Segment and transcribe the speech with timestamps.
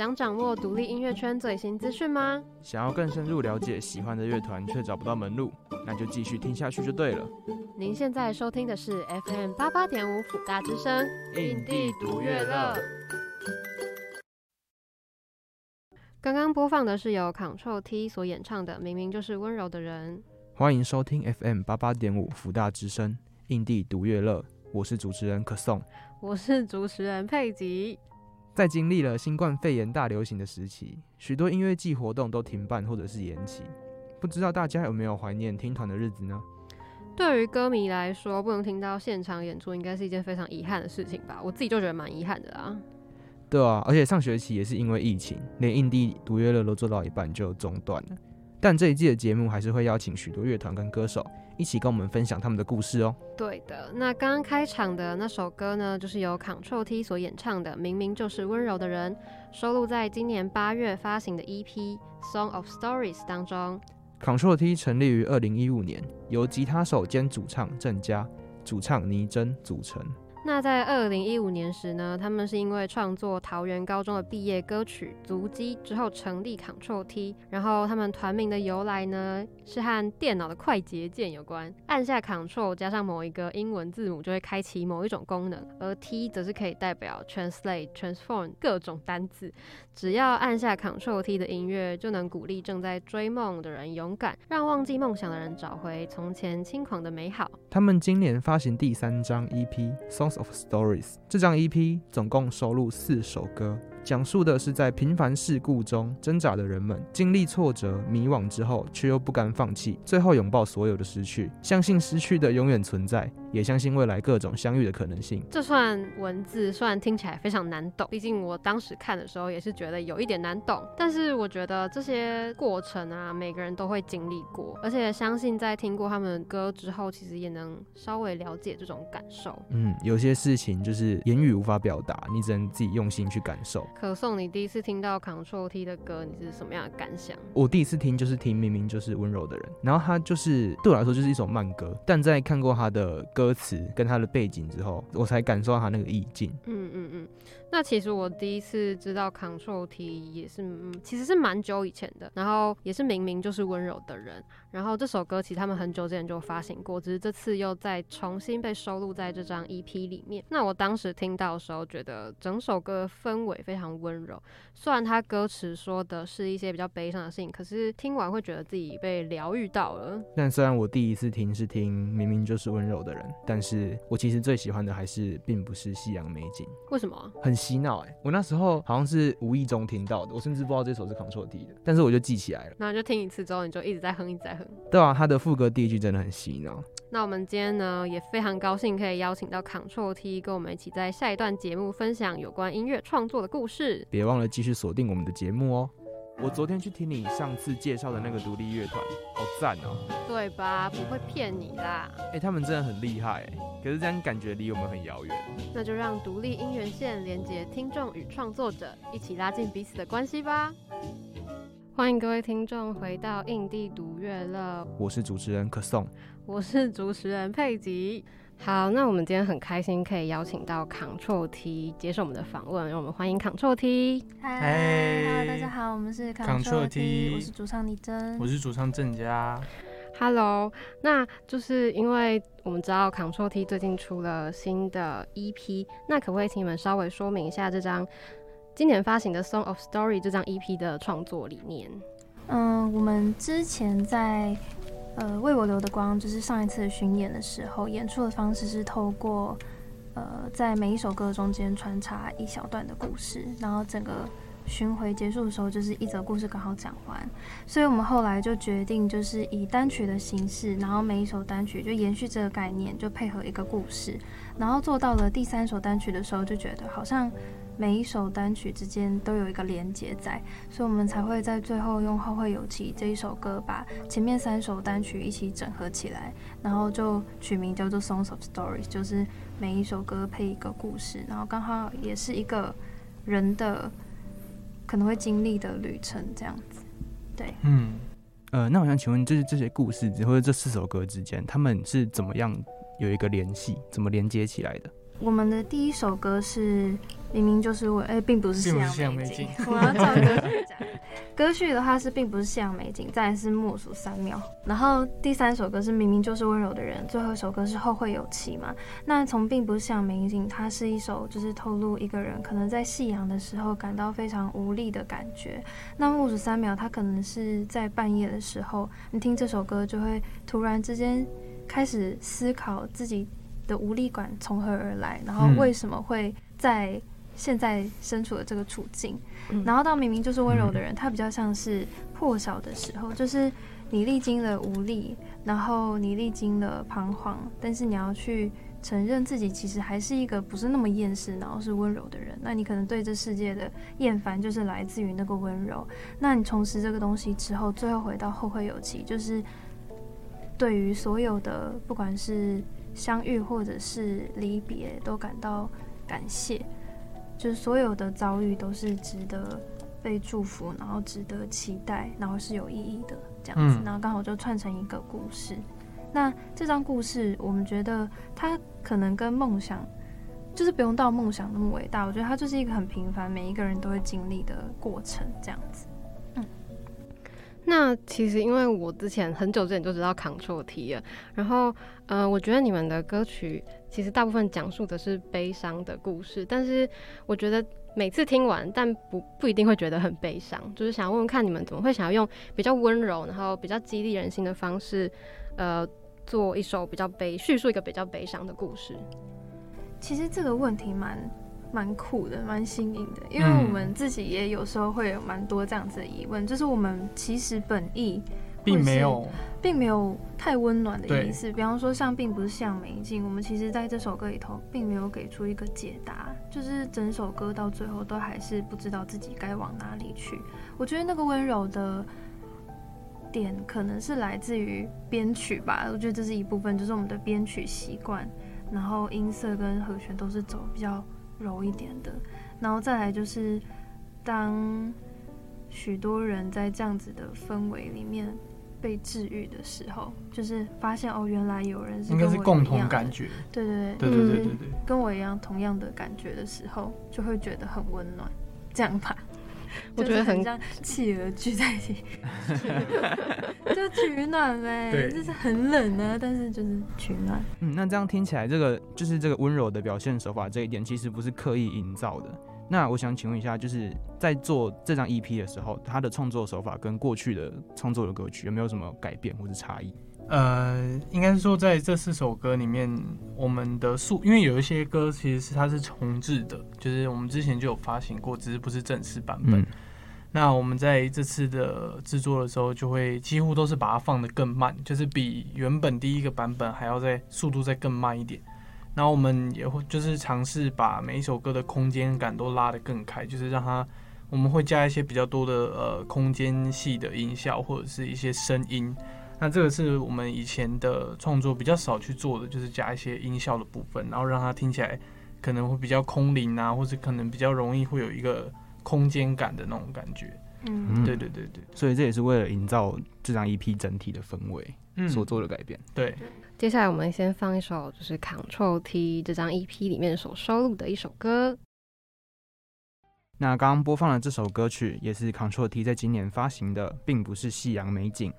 [0.00, 2.42] 想掌握独立音乐圈最新资讯吗？
[2.62, 5.52] 想要更深入了解喜欢的乐团却找不到门路，
[5.86, 7.28] 那就继续听下去就对了。
[7.76, 12.74] 您现在收听的是 FM 八八点五辅大之声，印地独乐乐。
[16.22, 20.16] 刚刚播放的是由 Ctrl T 所演唱的《明明就是温柔的人》。
[20.54, 24.42] 欢迎收听 FM 八八点五辅大之声，印地独乐乐。
[24.72, 25.82] 我是主持人可颂，
[26.22, 27.98] 我是主持人佩吉。
[28.54, 33.62] 在经历了新冠肺炎大流行的时期，许多音乐季活动都停办或者是延期。
[34.20, 36.40] 不知道大家有没有怀念听团的日子呢？
[37.16, 41.40] 对于歌迷来说，不能听到现场演出，应该是一件非常遗憾的事情吧？
[41.42, 42.76] 我自己就觉得蛮遗憾的啦。
[43.48, 48.16] 对啊，而且上学期也是因为疫情，连印地独乐乐都做到一半就中断了。
[48.60, 51.24] 但这一季的节目还是会邀请许多乐团跟歌手
[51.56, 53.14] 一起跟我们分享他们的故事哦。
[53.36, 59.14] 对的，那刚刚开场的那首歌呢，就是由 Control T 所演唱的《明明就是温柔的人》，
[59.50, 61.64] 收录在今年八月发行的 EP
[62.32, 63.80] 《Song of Stories》当中。
[64.22, 68.28] Control T 成立于二零一五年，由吉他手兼主唱郑佳、
[68.62, 70.04] 主唱倪真组成。
[70.42, 89.52] 那在二零一五年时呢，他们是因为创作桃园高中的毕业歌曲《足迹》之后成立 Ctrl T，然后他们团名的由来呢是和电脑的快捷键有关，按下 Ctrl 加上某一个英文字母就会开启某一种功能，而 T 则是可以代表 translate、transform 各种单字，
[89.94, 97.48] 只要按下 Ctrl T 的音乐就能鼓励正在追梦的人勇敢，让忘记梦想的人找回从前轻狂的美好。
[97.68, 99.94] 他们今年发行第三张 EP
[100.38, 113.30] Of Stories 这张 EP 总共收录四首歌，讲述的是在平凡事故中挣扎的人们，经历挫折、迷惘之后，却又不甘放弃，最后拥抱所有的失去，相信失去的永远存在。
[113.52, 115.42] 也相信未来各种相遇的可能性。
[115.50, 120.80] 这串文字虽然听起来非常难懂，毕竟我当时看的时候也是觉得有一点难懂。
[120.96, 129.60] 但是我觉得这些过程啊，每个人都会经历过，而且相信在听过他们的歌之后，其实也能稍微了解这种感受。
[129.70, 133.84] 嗯，有些事情就是言语无法表达，你只能自己用心去感受。
[133.94, 137.36] 可颂，你第一次听到 Control T 的歌，你是什么样的感想？
[137.52, 143.54] 我第一次听就是听明明就是温柔的人，然后他就是对我来说就是一首慢歌，但在看过他的歌。
[143.60, 146.50] 词跟他的背景之后，我才感受到他那个意境。
[146.64, 147.28] 嗯嗯嗯。
[147.70, 152.30] 那其实我第一次知道 Control T 也是，嗯，其实是蛮久以前的。
[152.32, 154.42] 然后也是明明就是温柔的人。
[154.70, 160.44] 然后这首歌其实他们很久之前就发行过，只是这次又再重新被收录在这张 EP 里面。
[160.48, 164.40] 那我当时听到的时候，觉得整首歌氛围非常温柔。
[164.74, 170.22] 虽然它歌词说的是一些比较悲伤的事情，可是听完会觉得自己被疗愈到了。
[170.36, 176.66] 但虽然我第一次听是听明明就是温柔的人，但是我其实最喜欢的还是并不是夕阳美景。
[176.90, 177.32] 为什么？
[177.42, 178.14] 很洗脑哎！
[178.22, 182.76] 我那时候好像是无意中听到的，我甚至不知道这首是 Ctrl D 的，但是我就记起来了。
[182.78, 184.59] 那就听一次之后，你就一直在哼，一直在哼。
[184.90, 186.82] 对啊，他的副歌第一句真的很洗脑。
[187.10, 194.06] 那我们今天呢，也非常高兴可以邀请到 Ctrl T 跟我们一起在下一段节目分享有关音乐创作的故事。
[194.10, 195.90] 别忘了继续锁定我们的节目哦。
[196.42, 198.98] 我昨天去听你上次介绍的那个独立乐团，
[199.34, 200.08] 好赞哦！
[200.26, 200.88] 对吧？
[200.88, 202.10] 不会骗你啦。
[202.16, 205.36] 哎、欸，他们真的很厉害哎，可是这样感觉离我们很遥远。
[205.74, 210.72] 那就让独立音源线连接听众与创作者，一起拉近彼此的关系吧。
[212.00, 216.06] 欢迎各位听众回到印地独乐乐，我是主持人可颂，
[216.46, 218.24] 我是主持人佩吉。
[218.56, 224.24] 好，那我们今天很开心可以邀请到 Ctrl T 接受我们的访问，让我们欢迎 Ctrl T。
[224.40, 229.60] 嗨，Hello，大家好，我们是 Ctrl T，我是主唱倪真，我是主唱郑家。
[230.18, 230.72] Hello，
[231.02, 238.06] 那就是因为我们知道 Ctrl T 最近出了新的 EP，那可不可以请你们稍微说明一下这张
[238.74, 241.90] 今年发行的《Song of Story》这张 EP 的创作理念？
[242.48, 244.56] 嗯，我们之前在。
[245.16, 249.58] 呃，为我留的光就是上一次巡演的时候，演出的方式是透过
[250.14, 254.24] 呃，在每一首歌中间穿插一小段的故事，然后整个
[254.66, 257.28] 巡回结束的时候，就是一则故事刚好讲完。
[257.66, 264.16] 所以我们后来就决定，就是以单曲的形式，然后每一首单曲就延续这个概念，就配合一个故事，
[264.56, 267.30] 然后做到了第三首单曲的时候，就觉得好像。
[267.80, 270.38] 每一首单曲之间都有一个连接在，
[270.68, 276.30] 所以我们才会在最后用《后会有期》这一首歌把前面三首单曲一起整合起来，
[276.62, 279.26] 然后就取名叫做《Songs of Stories》，就是
[279.58, 282.74] 每一首歌配一个故事，然后刚好也是一个
[283.24, 283.90] 人的
[284.84, 286.82] 可能会经历的旅程这样子。
[287.34, 287.92] 对，嗯，
[288.50, 292.54] 呃，那我想请问，就是这些故事或者这四首歌之间，他们是怎么样
[292.98, 294.90] 有一个联系，怎么连接起来的？
[295.20, 296.96] 我们的第一首歌是
[297.32, 299.48] 明明就是我，哎、欸，并不是夕阳美景。
[299.66, 300.36] 我要唱歌
[300.66, 300.88] 讲。
[301.36, 304.40] 歌序的话是并不是夕阳美景，再来是默数三秒。
[304.64, 308.74] 然后第三首歌是明明就是温柔的人，最后一首歌是后会有期嘛。
[309.04, 315.62] 那从并不是夕阳美景，它是一首就是透露一个人可能在夕阳的时候感到非常无力的感觉。
[315.96, 321.26] 那默数三秒，它可能是在半夜的时候，你听这首歌就会突然之间
[321.66, 323.26] 开始思考自己
[323.70, 327.00] 的无力感从何而来，然后为什么会在
[327.36, 329.16] 现在身处的这个处境，
[329.50, 333.50] 嗯、然后到明明就是温柔的人，他比较像是破晓的时候，就是
[333.88, 338.50] 你历经了无力，然后你历经了彷徨，但是你要去
[338.82, 342.36] 承认自己其实还是一个不是那么厌世，然后是温柔的人。
[342.42, 345.86] 那你可能对这世界的厌烦就是来自于那个温柔。
[346.18, 349.42] 那你重拾这个东西之后，最后回到后会有期，就是
[350.58, 352.60] 对于所有的不管是。
[353.00, 355.66] 相遇或者是离别，都感到
[356.06, 356.60] 感谢，
[357.38, 359.58] 就是所有的遭遇都是值得
[360.02, 365.56] 被祝福，然后值得期待，然后是有意义的这样子，嗯、然后刚好就串成一个故事。
[366.12, 369.86] 那这张故事，我们觉得它可能跟梦想，
[370.54, 375.86] 就是不用到梦想那么伟大，我觉得它就是一个很平凡，每一个人都会经历的过程这样子。
[377.70, 381.02] 那其实因为我之前很久之前就知道 Control T 了，
[381.34, 381.72] 然后
[382.06, 386.88] 呃，我觉得你们的歌曲其实大部分讲述的是悲伤的故事，但是
[387.26, 387.64] 我觉得
[387.94, 395.08] 每次听完，但不不一定会觉得很悲伤，就是想问问看你们怎么会想要用比较温柔，然后比较激励人心的方式，
[395.56, 395.86] 呃，
[396.26, 398.96] 做一首比较悲，叙述一个比较悲伤的故事。
[400.00, 401.16] 其实这个问题蛮。
[401.72, 408.22] 蛮酷的，蛮新颖的，因为我们自己也有时候会有蛮多这样子的疑问，嗯、就是我们其实本意
[408.64, 409.26] 并没有，
[409.62, 411.52] 并没有太温暖的意思。
[411.52, 420.38] 比方说，像并不是像美景，我们其实在这首歌里头并没有给出一个解答，就是整首歌到最后都还是不知道自己该往哪里去。
[420.76, 422.04] 我觉得那个温柔的
[423.32, 428.28] 点可能是来自于编曲吧，我觉得这是一部分，就是我们的编曲习惯，
[428.72, 431.02] 然后音色跟和弦都是走比较。
[431.40, 432.12] 柔一点的，
[432.60, 433.60] 然后再来就是，
[434.22, 434.92] 当
[435.70, 438.32] 许多人在这样子的氛围里面
[438.80, 444.56] 被治愈的时候，就是发现哦，原来有人是跟我共同感觉，对对对对对对对，
[444.86, 448.30] 跟我一样同样的感觉的时候，就会觉得很温暖，
[448.72, 449.16] 这样吧。
[449.96, 451.96] 我觉得很像企鹅聚在一起，
[453.74, 454.90] 就取暖呗。
[454.90, 457.42] 对，就是很冷呢，但是就是取暖。
[457.60, 462.28] 嗯，那这样听起来，这个就是这个温柔的表现手法这一点，其实不是刻意营造的。
[462.68, 469.92] 那我想请问一下，就是在做这张 EP 的时候，他的创作手法跟过去的创作的歌曲有没有什么改变或是差异？
[470.30, 470.78] 呃，
[471.10, 472.88] 应该是说在这四首歌里面，
[473.34, 479.60] 我们的速，因为有一些歌其实是它是重置的，就是我们之前就有发行过，只是不是正式版本。
[479.60, 479.66] 嗯、
[480.30, 488.40] 那我们在这次的制作的时候，就会几乎都是把它放得更慢，就是比原本第一个版本还要再速度再更慢一点。
[488.94, 493.84] 然后我们也会就是尝试把每一首歌的空间感都拉得更开，就是让它
[494.28, 498.94] 我们会加一些比较多的呃空间系的音效或者是一些声音。
[499.40, 505.00] 那这个是我们以前的创作比较少去做的，就是加一些音效的部分，然后让它听起来
[505.40, 508.52] 可能会比较空灵啊，或者可能比较容易会有一个
[508.82, 510.38] 空间感的那种感觉。
[510.66, 515.80] 嗯，对对对对，所以这也是为了营造这张 EP 整体的氛围所做的改变。
[515.80, 516.14] 嗯、对，
[516.58, 521.56] 接下来我们先放一首就是 Control T 这张 EP 里面所收录的一首歌。
[523.38, 528.30] 那刚刚播放的这首歌曲也是 Control T 在今年发行的，并不是夕阳美景。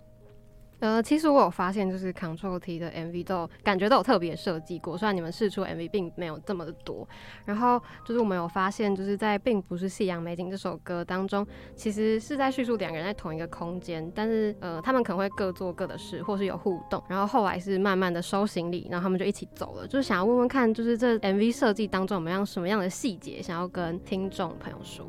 [0.82, 7.08] 呃，其实我有发现，就是 Control T 的 MV 都感觉都有特别设计过，虽然你们试出 MV 并没有这么的多。
[7.46, 11.46] 然后就是我们有发现，就是在并不是夕阳美景这首歌当中，
[11.76, 17.02] 其实是在叙述两个人在同一个空间，但是呃，他们可能会各做各的事，或是有互动。
[17.08, 19.88] 然后后来是慢慢的收行李，然后他们就一起走了。
[19.88, 25.06] 就是想要问问看，就是这 MV 设计当中有没有什么样的细节想要跟听众朋友说？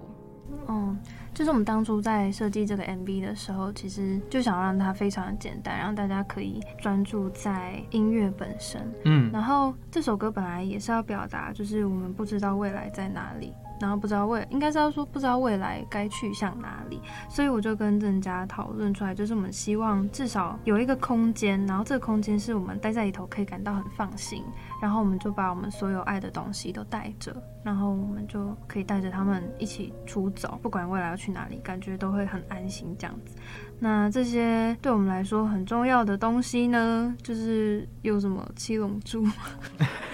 [0.68, 0.98] 嗯。
[1.34, 8.80] 就是我们当初在设计这个 MV 的时候，其实就想让它非常的简单，让大家可以专注在音乐本身。
[9.04, 24.44] 嗯，然后这首歌本来也是要表达，就是我们不知道未来在哪里，然后不知道未应该是要说不知道未来该去向哪里，所以我就跟郑家讨论出来，就是我们希望至少有一个空间，然后这个空间是我们待在里头可以感到很放心，
[24.80, 27.34] 然后我们就把我们所有爱的东西都带着，
[27.64, 33.36] 然后我们就可以带着他们一起出走，不管未来要去哪里，感觉都会很安心这样子。
[33.78, 39.22] 那这些对我们来说很重要的东西呢，就是有什么七龙珠，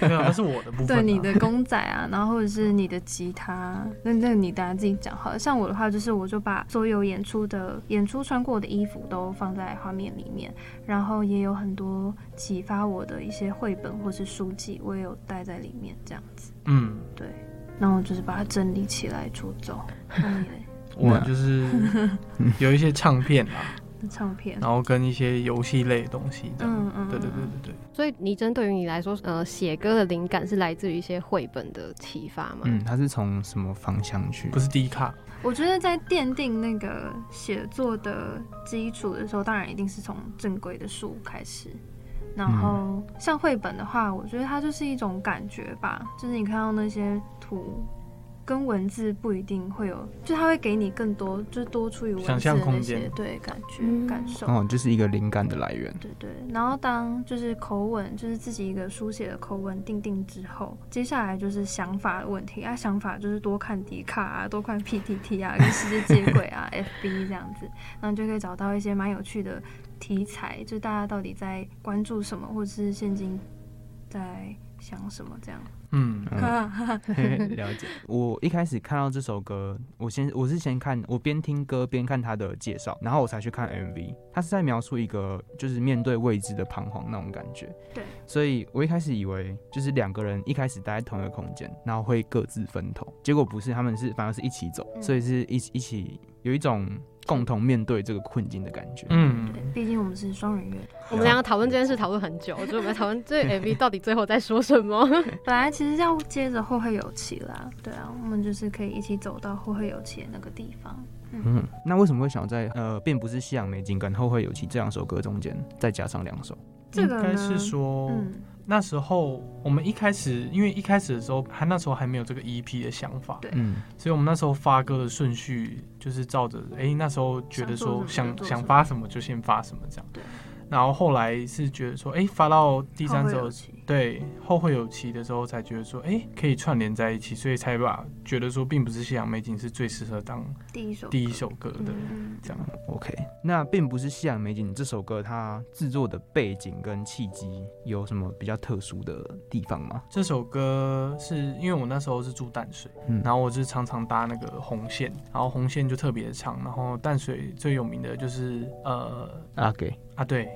[0.01, 0.87] 没有，那是我的部分。
[0.87, 5.37] 对，你的公仔啊，然后或者是你的吉他，那那你等下自己讲好了。
[5.37, 10.51] 像我的话，就是我就把所有演出的演出穿过的衣服都放在画面里面，
[10.87, 16.51] 然后也有很多启发我的一些绘本或是书籍，我也有带在里面，这样子。
[16.65, 17.27] 嗯，对，
[17.79, 19.79] 然后就是把它整理起来出走。
[20.99, 21.67] 我就是
[22.59, 23.75] 有一些唱片啊，
[24.09, 27.75] 唱片，然后跟一些游戏类的东西，嗯嗯，对对对对对。
[27.93, 32.59] 所以你真对于你来说，呃，写歌的灵感是来自于一些绘本的启发吗？
[32.63, 34.47] 嗯，它是从什么方向去？
[34.49, 35.13] 不是低卡。
[35.41, 41.69] 我觉得在奠定那个写作的基础的时候，当然一定是从正规的书开始。
[42.35, 47.83] 然后像绘本的话，我觉得它就是一种感觉吧，就是你看到那些图。
[48.49, 55.93] 跟文字不一定会有，就它会给你更多，就是多出于文字的那些想象空间，对，感觉、嗯、感受，哦，就是一个灵感的来源。
[55.99, 56.31] 对对。
[56.51, 67.69] 然后当就是口吻，就是自己一个书写的口吻定定之后，接下来就是想法的问题啊，想法就是多看迪卡啊，多看 PTT 啊， 跟世界接轨啊，FB 这样子，
[68.01, 69.61] 然后就可以找到一些蛮有趣的
[69.99, 73.39] 题材，就大家到底在关注什么，或者是现今
[74.09, 75.61] 在想什么这样。
[75.91, 77.87] 嗯，嗯 了解。
[78.07, 84.15] 我一开始看到这首歌，我先我是先看，我边听歌边看他的介绍，然后我才去看 MV。
[84.31, 87.73] 他是在描述一个就是面对未知的彷徨那种感觉。
[87.93, 96.87] 对，所以我一开始以为就是两个人一开始待在同一个空间，然后会各自分头，结果不是，他们是反而是一起走，所以是一一起有一种。
[97.29, 99.05] 共同面对这个困境的感觉。
[99.11, 100.77] 嗯，对，毕竟我们是双人乐。
[101.11, 105.07] 我们两个讨论这件事讨论很久，就我们讨论这 MV 到底最后在说什么。
[105.45, 110.99] 本来其实要接着后会有期啦，对啊，我们就是可以一起走到后会有期的那个地方。
[111.31, 116.57] 嗯，嗯，那为什么会想在呃，并不是夕阳美景跟后会有期这两首歌中间再加上两首？
[116.89, 118.09] 这个应该是说。
[118.09, 118.33] 嗯
[118.69, 123.49] 那时候我们一开始，因为一开始的时候，还那时候还没有这个 EP 的想法，对，
[123.97, 130.21] 所以我们那时候发歌的顺序就是照着，哎、欸，那时候觉得说想想，想发什么就先发什么这样，对。
[130.69, 133.49] 然后后来是觉得说，哎、欸，发到第三首，
[133.89, 141.91] 对，后会有期的时候才觉得说，哎、欸，可以串联在一起，所以才把觉得说，并不是夕阳美景是最适合当第一首第一首歌的
[142.43, 142.59] 这样。
[142.87, 143.11] OK，
[143.43, 150.03] 那并不是夕阳美景这首歌，它制作的背景跟契机有什么比较特殊的地方吗？
[150.07, 159.91] 这首歌是因为我那时候是住淡水，嗯，然后我是常常搭那个红线，然后红线就特别的长，然后淡水最有名的就是呃阿给。
[160.13, 160.49] 啊，对，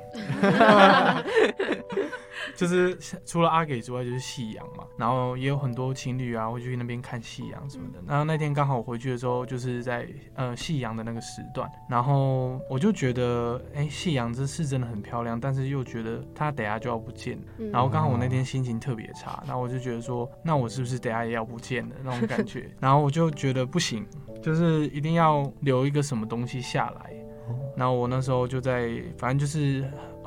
[2.55, 4.85] 就是除了阿给之外，就是夕阳嘛。
[4.97, 7.99] 然后也有很多情侣啊，会去那边看夕阳什么的。
[8.07, 11.69] 然后那天刚好我回去的时候，就是在呃夕阳的那个时段。
[11.89, 17.43] 然后我就觉得，哎、欸，夕阳这是真的很漂亮，但是又觉得它等下就要不见了。
[17.71, 22.69] 然后刚好我那天心情特别差，然后我就觉得说，那我是不是等下也要不见了那种感觉？
[22.79, 24.05] 然后我就觉得不行，
[24.41, 27.13] 就是一定要留一个什么东西下来。
[27.75, 29.83] 然后我那时候就在，反正就是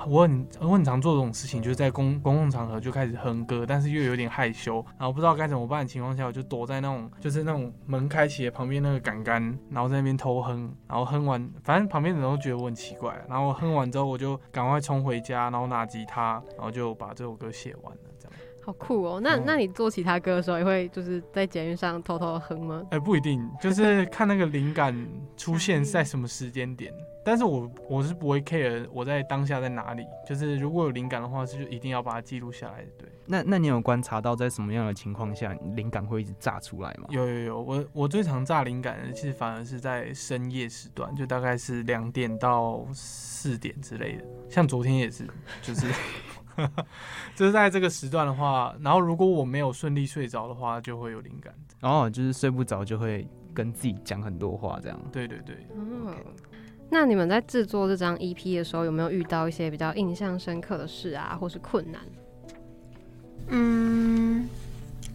[0.06, 18.32] 我很我很常做这种事情，就是在公公共场合就开始哼歌，但是又有点害羞，然后不知道该怎么办的情况下，我就躲在那种就是那种门开启的旁边那个杆杆，然后在那边偷哼，然后哼完，反正旁边的人都觉得我很奇怪，然后哼完之后我就赶快冲回家，然后拿吉他，然后就把这首歌写完了，这样。
[18.64, 19.20] 好酷哦！
[19.22, 22.82] 那那你做其他歌的时候，也会就是在捷运上偷偷哼吗？
[22.90, 24.92] 哎、欸，不一定，就是看那个灵感
[25.36, 26.92] 出现在什么时间点。
[27.24, 32.84] 但是我我是不会 care 我在当下在哪里，就是如果有灵感的话，是就一定要把它记录下来。
[32.96, 37.08] 对，那那你有观察到在什么样的情况下灵感会一直炸出来吗？
[37.10, 44.24] 有有有，我我最常炸灵感的其实反而是在深夜时段，就大概是两点到四点之类的。
[44.48, 45.28] 像昨天也是，
[45.60, 45.90] 就是
[47.34, 51.52] 就是在这个时段的话，然后如果我没有顺利睡着的话，就会有灵感。
[51.82, 53.26] 哦，就是睡不着就会
[53.56, 55.00] 跟自己讲很多话这样。
[55.10, 55.56] 对对对。
[55.74, 56.06] 嗯。
[56.06, 56.16] Okay.
[56.88, 62.00] 那你们在制作这张 EP 的时候，有没有遇到一些比较印象深刻的事啊，或是困难？
[63.48, 64.48] 嗯，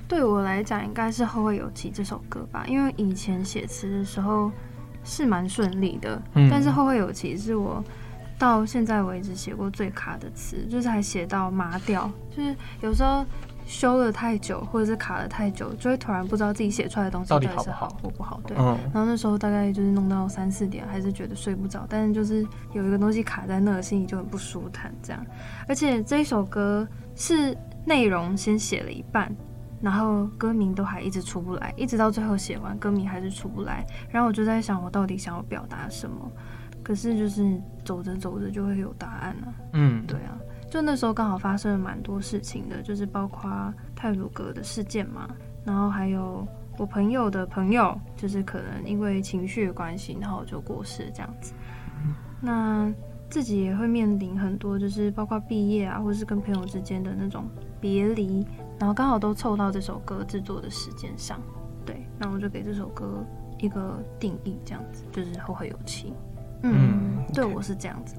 [0.08, 4.52] 对我来讲，应该是《后会有期》这首歌吧，因为以前写词的时候
[5.06, 7.82] 是蛮顺利的，嗯，但是《后会有期》是我
[8.38, 13.26] 到现在为止写过最卡的词，就是还写到麻掉，就是有时候。
[13.72, 18.38] 修了太久，或者是卡了太久，就会突然不知道自己写出来的东西到底是好或不好。
[18.46, 24.94] 对，嗯、然后那时候大概就是弄到三四点，还是觉得睡不着，但是就是有一个东西卡在那，心里就很不舒坦。
[25.02, 25.26] 这样，
[25.70, 26.86] 而且这一首歌
[27.16, 29.34] 是内容先写了一半，
[29.80, 33.88] 然后歌名都还一直出不来，一直到最后写完，歌名还是出不来。
[34.10, 36.30] 然后我就在想，我到底想要表达什么？
[36.84, 39.54] 可是就是走着走着就会有答案了。
[39.74, 40.21] 嗯，对啊。
[40.72, 43.52] 就那时候刚好发生了蛮多事情的，就是包括
[43.94, 45.28] 泰鲁格的事件嘛，
[45.66, 46.48] 然后还有
[46.78, 51.54] 我朋友的朋友，就是可能因为情绪的关系，然后就过世这样子。
[52.40, 52.90] 那
[53.30, 57.44] 自己也会面临很多，就是包括毕业啊，或是跟朋友之间的那种
[57.82, 58.48] 别离，
[58.80, 61.38] 然后刚好都凑到这首歌制作的时间上。
[61.86, 63.26] 对，那我就给这首歌
[63.60, 66.14] 一个定义，这样子就是后会有期。
[66.64, 68.16] 嗯，嗯对，我是这样子。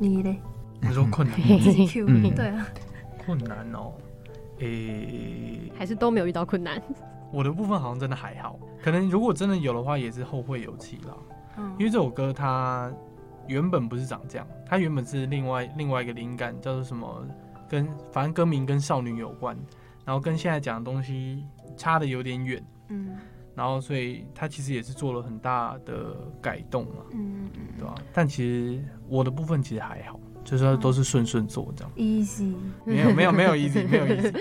[0.00, 0.40] 你嘞？
[0.80, 2.66] 你说困难， 自己 Q，对啊，
[3.24, 3.92] 困难哦，
[4.58, 6.80] 诶、欸，还是都没有遇到困难。
[7.32, 11.16] 我的部分好像真的还好，可能如果真的有的话，也是后会有期啦。
[11.56, 12.92] 嗯，因为这首歌它
[13.48, 17.26] 原本不是长这样，它原本是另外另外一个灵感，叫做什么？
[17.68, 19.56] 跟反正歌名跟少女有关，
[20.04, 21.44] 然后跟现在讲的东西
[21.76, 22.62] 差的有点远。
[22.88, 23.16] 嗯，
[23.54, 27.02] 然后所以它其实也是做了很大的改动嘛。
[27.12, 27.94] 嗯嗯，对吧？
[28.12, 30.20] 但其实我的部分其实还好。
[30.44, 34.34] 就是都是顺顺做这样，easy，没有没有没有 easy，没有 easy，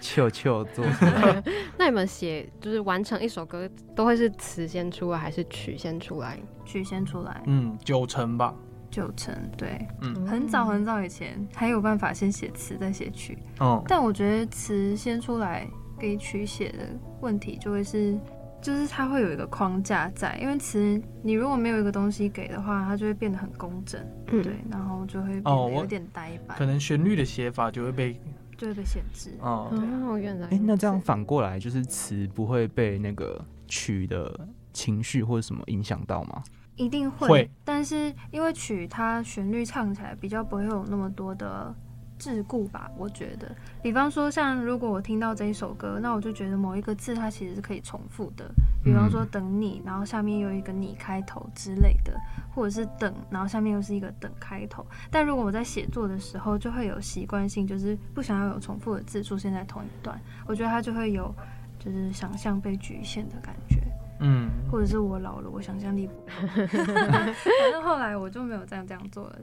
[0.00, 0.84] 悄悄做。
[1.76, 6.38] 那你们写就是完成一首歌，都会是词先出来还是曲先出来？
[6.64, 8.54] 曲先出来，嗯，九成吧，
[8.90, 16.78] 九成，对，嗯，很早很早以前还有办法先写词再写曲，哦，但我觉得词先出来给曲写的
[17.20, 18.18] 问题就会是。
[18.62, 26.56] 就是它会有一个框架在，因为词你如果没有一个东西给的话，它就会变得很工整，嗯、对，然后就会变得有点呆板。
[26.56, 28.20] 哦、可能旋律的写法就会被
[28.56, 29.30] 就会被限制。
[29.40, 30.48] 哦，原来。
[30.62, 34.38] 那这样反过来就是词不会被那个曲的
[34.72, 36.42] 情绪或者什么影响到吗？
[36.76, 41.74] 一定会，会，但是因为曲它旋律唱起来比较不会有那么多的。
[42.20, 43.50] 桎梏吧，我觉得，
[43.82, 48.44] 比方说像如果我听到这一首歌，那我就觉得某一个字它其实是可以重复的，
[48.84, 52.12] 比方说等你，然后下面有一个你开头之类的，
[52.54, 54.86] 或者是等，然后下面又是一个等开头。
[55.10, 61.34] 但如果我在写作的时候，就会有习惯性，就是不想要有重复的字出现在同一段，我觉得它就会有
[61.78, 63.80] 就是想象被局限的感觉。
[64.22, 66.26] 嗯，或者是我老了，我想象力不够。
[66.76, 69.38] 反正后来我就没有这样这样做了。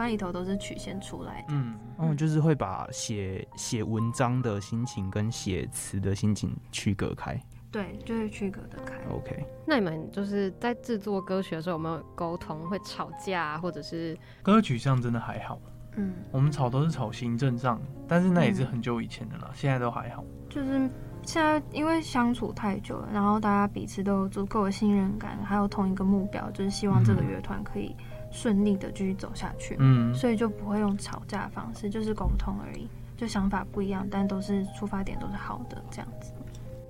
[0.00, 7.38] 团里头都是曲线出来的，嗯，嗯，就是会把写写文章的心情跟写词的心情区隔开，
[7.70, 8.94] 对，就是区隔的开。
[9.10, 12.66] OK，那你们就是在制作歌曲的时候有没有沟通？
[12.66, 15.60] 会吵架，或者是歌曲上真的还好，
[15.96, 20.24] 嗯，我们吵都是吵行政上，但是那也是很久以前的了，嗯、现在都还好。
[20.48, 20.88] 就是
[21.22, 27.94] 现在因为相处太久了，然后大家彼此都有足够的信任感，还有同一个目标，就是希望这个乐团可以。
[28.30, 36.32] 顺利的继续走下去，嗯，所以就不会用吵架的方式，就是沟通而已，就想法不一样，但都是出发点都是好的这样子。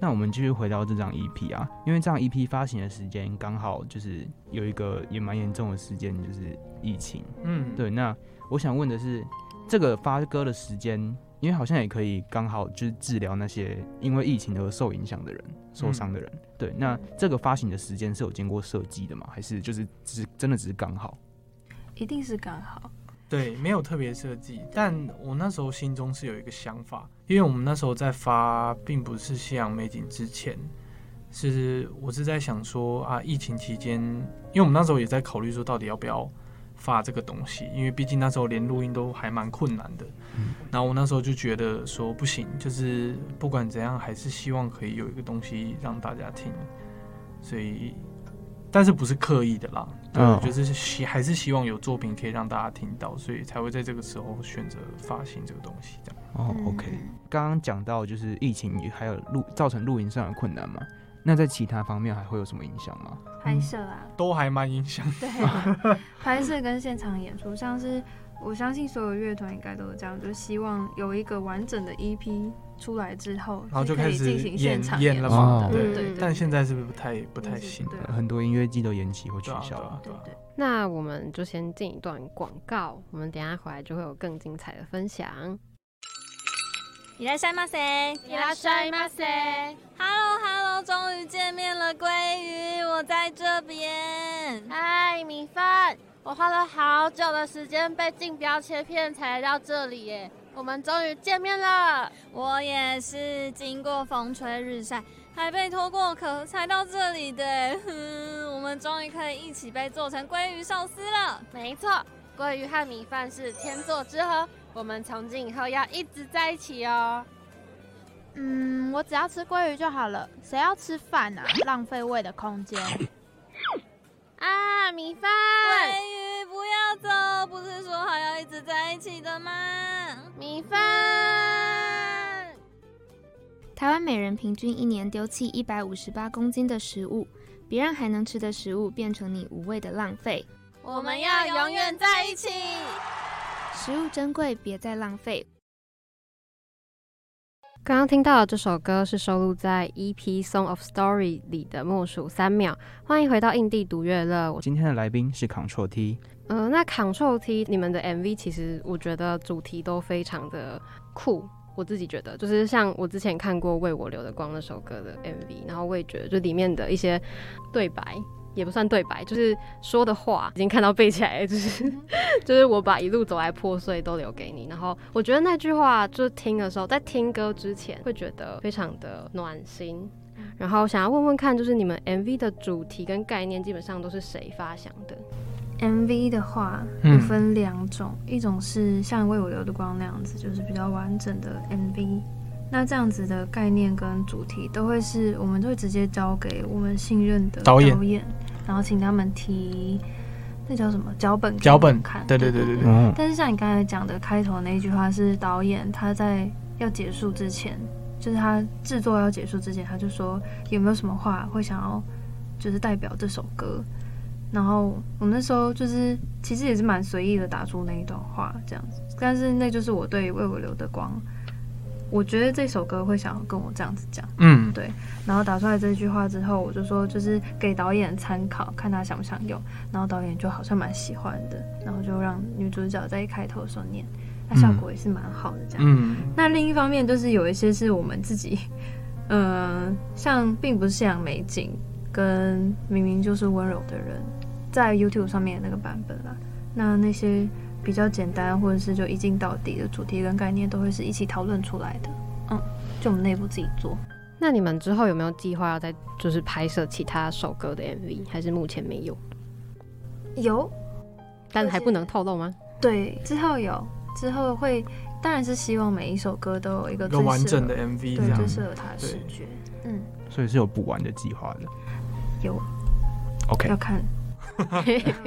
[0.02, 7.90] 那我们继续回到这张 EP 啊，因为这张 EP 发行的时间刚好就是有一个也蛮严重的时间，就是疫情，嗯，对。
[7.90, 8.16] 那
[8.50, 9.22] 我想问的是，
[9.68, 10.98] 这个发歌的时间，
[11.40, 16.74] 因为好像也可以刚好就是治疗那些因为疫情而受影响的人、受伤的人，嗯、对。
[16.78, 19.28] 那这个发行的时间是有经过设计的吗？
[19.30, 21.18] 还是就是只是真的只是刚好？
[22.00, 22.90] 一定是刚好，
[23.28, 24.62] 对，没有特别设计。
[24.72, 30.58] 但我那时候心中是有一个想法，因为我们那时候在发，并不是夕阳美景之前，
[31.30, 36.26] 是我是在想说啊，疫情期间，因为我们那时候也在考虑说，到底要不要
[36.74, 40.06] 发这个东西，因为毕竟那时候连录音都还蛮困难的。
[40.38, 46.50] 嗯，然后我那时候就觉得说不行，就是不管怎样，还是希望可以有一个东西让大家听，
[47.42, 47.92] 所以。
[48.72, 56.20] 但是不是刻意的啦，对，嗯、就是希还是希望有作品可以让大家听到，所以才会在这个时候选择发行这个东西这样。
[56.34, 56.86] 哦，OK，
[57.28, 60.80] 刚刚讲到就是疫情还有录造成录音上的困难嘛，
[61.22, 63.16] 那在其他方面还会有什么影响吗？
[63.42, 65.06] 拍摄啊，都还蛮影响。
[65.20, 65.28] 对，
[66.20, 68.02] 拍摄跟现场演出，像是
[68.42, 72.50] 我相信所有乐团应该都是这样，就希望有一个完整的 EP。
[72.79, 76.17] 出来之后，然后就开始进行现场演了嘛，对对对。
[76.19, 77.85] 但现在是不是不太不太行？
[78.13, 79.99] 很多音乐季都延期或取消了。
[80.03, 80.33] 对对。
[80.57, 85.59] 那我们就先进一段广告，我们等下回来就会有更精彩的分享。
[87.17, 89.23] いらっしゃいませ，いらっしゃいませ。
[89.97, 92.09] Hello Hello，终于见面了，鲑
[92.41, 93.85] 鱼，我在这边。
[94.45, 94.63] 面。
[94.69, 102.12] 嗨，米饭， 我花了好久的时间被竞标切片才来到这里耶，我们终于见面了。
[102.30, 105.02] 我也是经过风吹日晒，
[105.34, 107.44] 还被脱过壳才到这里的。
[107.86, 111.40] 哼， 我们终于可以一起被做成鲑鱼寿司了。
[111.52, 111.90] 没错，
[112.36, 117.24] 鲑鱼和米饭是天作之合，我们从今以后要一直在一起哦。
[118.34, 121.44] 嗯，我只要吃鲑鱼就好了，谁要吃饭啊？
[121.64, 122.78] 浪费胃的空间。
[124.40, 129.52] 啊，米饭，鲑鱼不要走，不是说好要一直在一起的吗？
[130.38, 130.78] 米饭。
[133.76, 137.26] 台湾每人平均一年丢弃一百五十八公斤的食物，
[137.68, 140.44] 别人还能吃的食物变成你无谓的浪费。
[140.82, 142.48] 我们要永远在一起。
[143.74, 145.46] 食物珍贵，别再浪费。
[147.82, 150.14] 刚刚听到的这首歌是收录在 EP
[150.46, 152.74] 《Song of Story》里的《默数三秒》。
[153.04, 154.56] 欢迎回到印地独乐乐。
[154.60, 156.18] 今天的来宾是 Control T。
[156.48, 160.80] 嗯、呃，那 Control T 你们的 MV 其实我觉得主题都非常的
[161.14, 161.48] 酷。
[161.74, 167.20] 我自己觉得，就是像我之前看过《为我留的光》那首歌的 MV，然后我也觉得就里面的一些
[167.72, 168.14] 对白。
[168.54, 171.84] 也不算对白，就是说的话已经看到背起来，就是
[172.44, 174.66] 就是我把一路走来破碎都留给你。
[174.68, 180.08] 然后我觉得那句话，就是听的时候，在听歌之前会觉得非常的暖心。
[180.56, 185.16] 然后想要问问看，就是你们 MV 的主题跟概念基本上都是谁发想的
[185.78, 192.20] ？MV 的话，有分两种，嗯、一种是像为我留的光那样子，就是比较完整的 MV。
[192.70, 198.24] 那这样子的概念跟主题都会是，我们都会直接交给我们信任的导演，导演
[198.66, 200.00] 然后请他们提，
[200.68, 201.56] 那叫什么脚本？
[201.58, 202.84] 脚本看，对对对对对。
[202.86, 207.76] 嗯、但是像你刚才讲的开头那一句话，是导演他在要结束之前，
[208.20, 212.00] 就是他制作要结束之前，他就说有没有什么话会想要，
[212.56, 213.82] 就是代表这首歌。
[214.52, 221.12] 然后我那时候就是其实也是蛮随意的打出那一段话这样子，但是那就是我对为我流的光。
[222.10, 224.90] 我觉得这首歌会想要跟我这样子讲，嗯，对。
[225.24, 229.60] 然后打出来这句话之后，我就说就是给导演参考，看他想不想用。
[229.92, 234.04] 然后导演就好像蛮喜欢的，然后就让女主角在一开头的时候念，
[234.48, 235.84] 那效果也是蛮好的这样。
[235.86, 236.16] 嗯。
[236.36, 238.58] 那另一方面就是有一些是我们自己，
[239.28, 241.70] 嗯、呃，像并不是像美景
[242.10, 244.20] 跟明明就是温柔的人，
[244.72, 246.36] 在 YouTube 上面的那个版本啦，
[246.74, 247.46] 那那些。
[247.82, 252.10] 比较简单，或者是就一镜到底的主题跟概念，都会是一起讨论出来的。
[252.50, 252.60] 嗯，
[253.00, 253.96] 就我们内部自己做。
[254.38, 258.26] 那你们之后有没有计划要再就是拍摄其他首歌的 MV？
[258.28, 259.16] 还是目前没有？
[260.36, 260.70] 有，
[261.52, 262.54] 但还不能透露吗？
[262.80, 264.84] 对，之后有，之后会，
[265.22, 269.46] 当然是希望每一首歌都有一个最完整的 MV，对，最适合他的视觉。
[269.84, 271.60] 嗯，所以是有补完的计划的。
[272.42, 272.58] 有
[273.48, 274.02] ，OK，要看。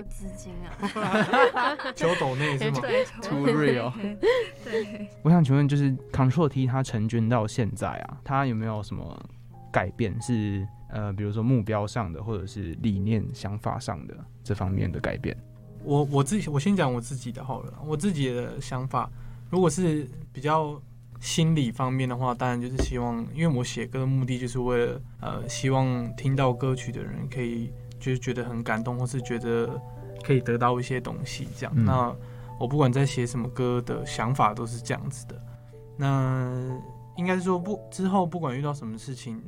[0.09, 2.81] 资金啊，求抖内是吗
[3.21, 3.91] ？Too real。
[4.63, 9.29] 对，我想请问，就是 Control T 它成军到现在啊，它有没有什么
[9.71, 10.19] 改变？
[10.21, 15.35] 是呃，比如说目标上的，或者是理念、想法上的这方面的改变？
[15.83, 17.73] 我我自己，我先讲我自己的好了。
[17.85, 19.09] 我自己的想法，
[19.49, 20.81] 如果是比较
[21.19, 27.71] 心理方面的话，当然就是希望，因为我写歌的目的就是为了呃，希望听到歌曲的人可以。
[28.03, 29.81] 就是觉得很感动，或是觉得
[30.21, 31.71] 可以得到一些东西，这样。
[31.73, 32.13] 嗯、那
[32.59, 35.41] 我不管在写什么歌的想法都是这样子的。
[35.95, 36.51] 那
[37.15, 39.41] 应该是说不之后不管遇到什么事情，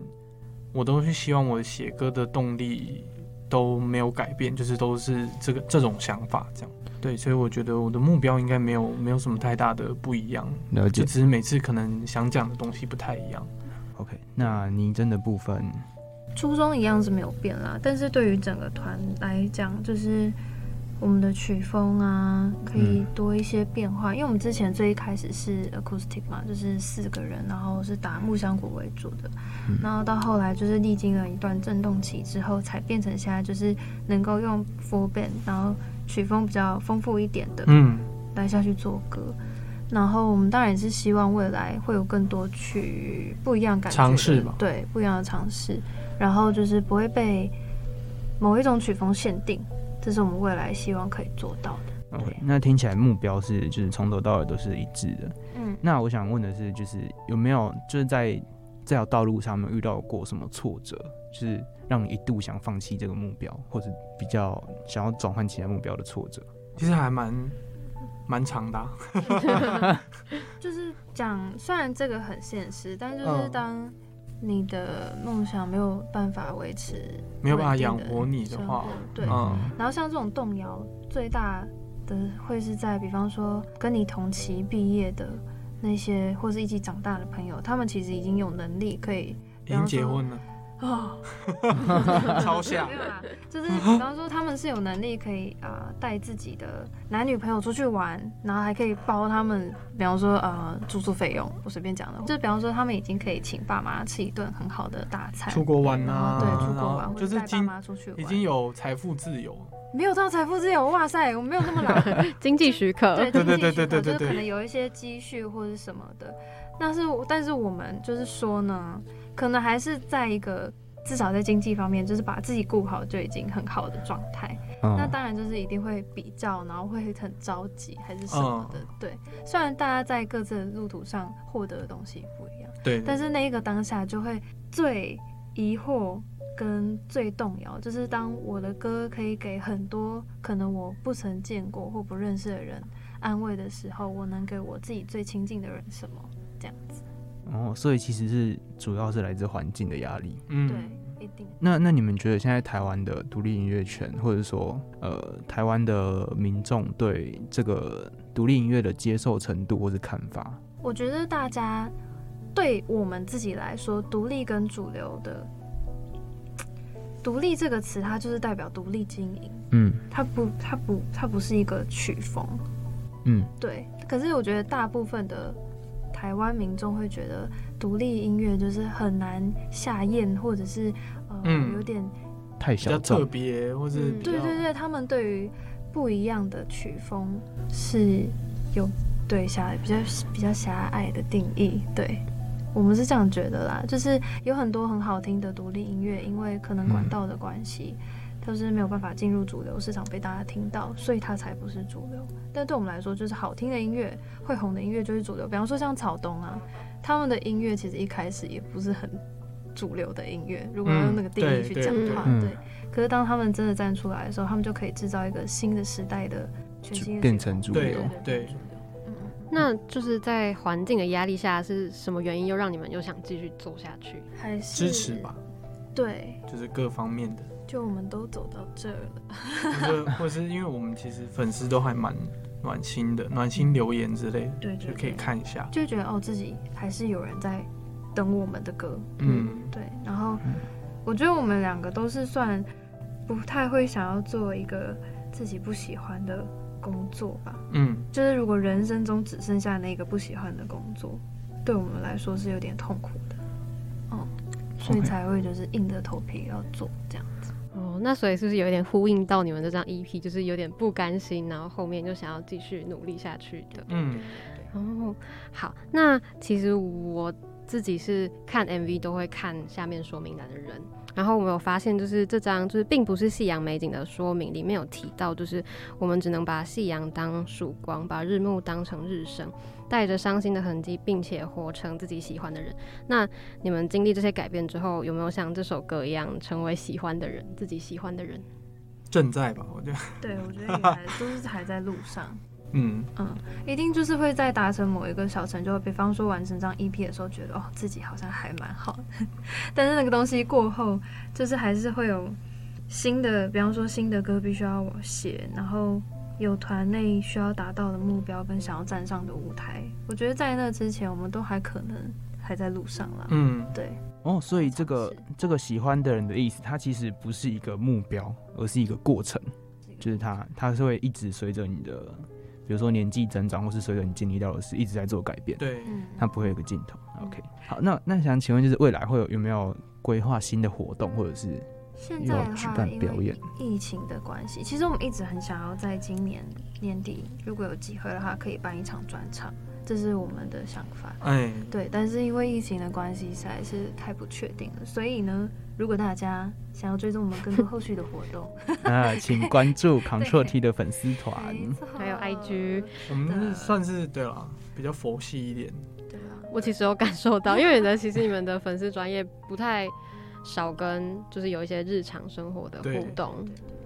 [0.71, 3.03] 我都是希望我写歌的动力
[3.49, 6.71] 都没有改变，就是都是这个这种想法这样。
[7.01, 11.01] 对，所以我觉得我的目标应该没有没有什么太大的不一样，了解。
[11.01, 13.45] 就只是每次可能想讲的东西不太一样。
[13.97, 15.69] OK，那拟真的部分。
[16.35, 20.31] 初衷一样是没有变啦，但是对于整个团来讲，就是
[20.99, 24.11] 我们的曲风啊，可以多一些变化。
[24.11, 29.29] 嗯、因为我们之前最一开始是 acoustic 嘛，就是四个人，然后是打木箱鼓为主的，
[29.69, 33.75] 嗯、然后到后来就是历经了一段震动期之后，才变成现在就是
[34.07, 35.73] 能够用 full band，然后
[36.05, 37.97] 曲风比较丰富一点的，嗯，
[38.35, 39.33] 来下去做歌。
[39.89, 45.79] 然后我们当然也是希望未来会有更多去不一样感觉尝试吧，对，不一样的尝试。
[46.19, 47.51] 然后就是不会被
[48.39, 49.60] 某一种曲风限定，
[50.01, 52.17] 这是我们未来希望可以做到的。
[52.17, 55.32] OK，那听起来目标是就是从头到尾都是一致的。
[55.56, 58.41] 嗯，那我想问的是，就是有没有就是在
[58.86, 60.97] 这条道路上面遇到过什么挫折，
[61.34, 66.41] 就是让你一度想放弃这个目标，或者比较想要转换其他目标的挫折？
[66.78, 67.34] 其实还蛮
[68.28, 68.91] 蛮长的啊，
[70.60, 73.91] 就是讲虽然这个很现实，但就是当。
[74.41, 79.57] 你的梦想没有办法维持，没有办法养活你的话，对，嗯。
[79.77, 81.65] 然后像这种动摇，最大
[82.05, 82.15] 的
[82.47, 85.27] 会是在，比方说跟你同期毕业的
[85.81, 90.39] 那些，或是一起长大的朋友，他们其实已经有能力可以，已经结婚了。
[90.81, 91.17] 哦，
[92.43, 92.89] 超像，
[93.49, 109.57] 就是 比方说他们是有能力可以啊带自己的男女朋友出去玩，然后还可以包他们，比方说呃住宿费用，我随便讲的，就比方说他们已经可以请爸妈吃一顿很好的大餐，出国玩啊，对，出国玩，就是带爸妈出去玩，已经有财富自由，
[109.93, 111.95] 没有到财富自由，哇塞，我没有那么老，
[112.41, 116.35] 经济许可，对对对对对对，就是可能有一些积蓄或者什么的，
[116.77, 119.01] 但是但是我们就是说呢。
[119.35, 120.71] 可能还是在一个
[121.05, 124.57] 至少在经济方面，就是把自己顾好就已经很好的状态。
[124.81, 128.79] 嗯、那当然就是一定会比较，然后会很着急还是什么的。
[128.79, 135.19] 嗯、对，虽然大家在各自的路途上获得的东西不一样，对，但是那一个当下就会最
[135.53, 136.19] 疑惑
[136.57, 142.81] 跟最动摇，就是当我的歌可以给很多可能我不曾见过或不认识的人
[143.19, 146.15] 安慰的时候，我能给我自己最亲近的人什么？
[147.53, 150.38] 哦，所以其实是主要是来自环境的压力。
[150.49, 151.47] 嗯，对，一定。
[151.60, 160.60] 那那你们觉得现在台湾的独立音乐圈，或者说呃台湾的民众对这个独立音乐的接受程度或是看法？
[160.81, 161.89] 我觉得大家
[162.53, 165.47] 对我们自己来说，独立跟主流的
[167.23, 169.51] “独立”这个词，它就是代表独立经营。
[169.71, 172.47] 嗯，它不，它不，它不是一个曲风。
[173.25, 173.88] 嗯，对。
[174.08, 175.53] 可是我觉得大部分的。
[176.25, 180.91] 台湾民众会觉得独立音乐就是很难下咽，或者是
[181.29, 182.03] 呃、嗯、有点
[182.59, 185.51] 太小特别，或是、嗯、对对对，他们对于
[185.93, 187.27] 不一样的曲风
[187.69, 188.25] 是
[188.73, 188.89] 有
[189.27, 189.95] 对狭比较
[190.33, 191.81] 比较狭隘的定义。
[191.95, 192.19] 对，
[192.73, 197.93] 我们是这样觉得啦，就是有很多很好听的独立音乐，因为可能管道的关系。
[197.99, 202.25] 嗯都是没有办法进入主流市场被大家听到，所以它才不是主流。
[202.53, 205.47] 但对我们来说，就是好听的音乐、会红的音乐就是主流。
[205.47, 206.62] 比方说像草东啊，
[207.01, 209.10] 他们的音乐其实一开始也不是很
[209.73, 210.69] 主流的音乐。
[210.73, 212.58] 如果要用那个定义去讲的话，嗯、对，对。
[212.91, 216.47] 可是当他们真的站出来的时候，他们就可以制造一个新的时代的
[216.81, 217.99] 全新的变成主流。
[218.23, 218.47] 对，
[219.08, 219.13] 嗯，
[219.51, 224.21] 那就是在环境的压力下，是什么原因又让你们又想继续做下去？
[224.38, 225.36] 还是支持吧？
[225.93, 227.43] 对，就是各方面的。
[227.67, 232.15] 就我们都走到这儿了，或者或是因为我们其实粉丝都还蛮
[232.62, 237.65] 暖心的，暖心留言之类的，对，就可以看一下，就觉得哦，自己还是有人在
[238.13, 239.84] 等我们的歌，嗯，对。
[240.04, 240.38] 然后
[241.04, 242.63] 我觉得我们两个都是算
[243.28, 244.95] 不太会想要做一个
[245.32, 246.45] 自己不喜欢的
[246.80, 251.19] 工作吧，嗯，就是如果人生中只剩下那个不喜欢的工作，
[251.65, 253.36] 对我们来说是有点痛苦的，
[254.12, 254.28] 哦，
[254.78, 257.25] 所以才会就是硬着头皮要做这样。
[257.95, 263.84] 哦，那所以是不是有一点呼应到你们这张 EP，就是有点不甘心，然后后面就想要继续努力下去的？
[263.88, 264.19] 嗯，
[264.73, 265.15] 哦，
[265.51, 267.34] 好，那其实我
[267.65, 270.81] 自己是看 MV 都会看下面说明栏的人，
[271.15, 275.63] 然后我们有发现，就是这张就是并不是夕阳美景的说明里面有提到，就是
[275.97, 279.51] 我们只能把夕阳当曙光，把日暮当成日升。
[279.89, 282.75] 带着伤心的痕迹，并且活成自己喜欢的人。
[283.07, 283.27] 那
[283.61, 288.41] 你们经历这些改变之后，有没有像这首歌一样，成为喜欢的人，自己喜欢的人？
[289.09, 289.97] 正在吧，我觉得。
[290.21, 292.25] 对，我觉得应该都是还在路上。
[292.77, 293.27] 嗯嗯，
[293.65, 299.03] 一定就是会在达成某一个小成就，比方说完成这张 EP 的时候，觉得哦，自己好像还蛮好的。
[299.73, 300.99] 但是那个东西过后，
[301.33, 302.27] 就是还是会有
[302.89, 306.01] 新的，比方说新的歌必须要写，然后。
[306.37, 311.95] 有团内需要达到的目标跟想要站上的舞台，我觉得在那之前，我们都还可能
[312.41, 313.27] 还在路上啦。
[313.29, 313.89] 嗯，对。
[314.23, 319.41] 哦，所以这个这个喜欢的人的意思，它其实不是一个目标，而是一个过程，
[319.97, 321.97] 就是它它是会一直随着你的，
[322.67, 325.57] 比如说年纪增长，或是随着你经历到的事，一直在做改变。
[325.57, 325.83] 对，
[326.17, 326.99] 它不会有个尽头。
[327.21, 331.63] OK，好，那那想请问，就是未来会有有没有规划新的活动，或者是？
[331.97, 336.43] 现在的话，因为疫情的关系，其实我们一直很想要在今年
[336.81, 339.53] 年底，如果有机会的话，可以办一场专场，
[339.86, 341.15] 这是我们的想法。
[341.21, 344.86] 哎，对，但是因为疫情的关系，实在是太不确定了。
[344.86, 348.49] 所以呢，如果大家想要追踪我们更多后续的活动，
[348.84, 351.34] 那， 请关注 Control T 的粉丝团，
[351.97, 352.84] 还有 IG。
[353.10, 355.73] 我们算是对了，比较佛系一点。
[356.10, 359.88] 对啊，我其实有感受到，因为呢，其实你们的粉丝专业不太。
[360.45, 363.45] 少跟就是有一些日常生活的互动，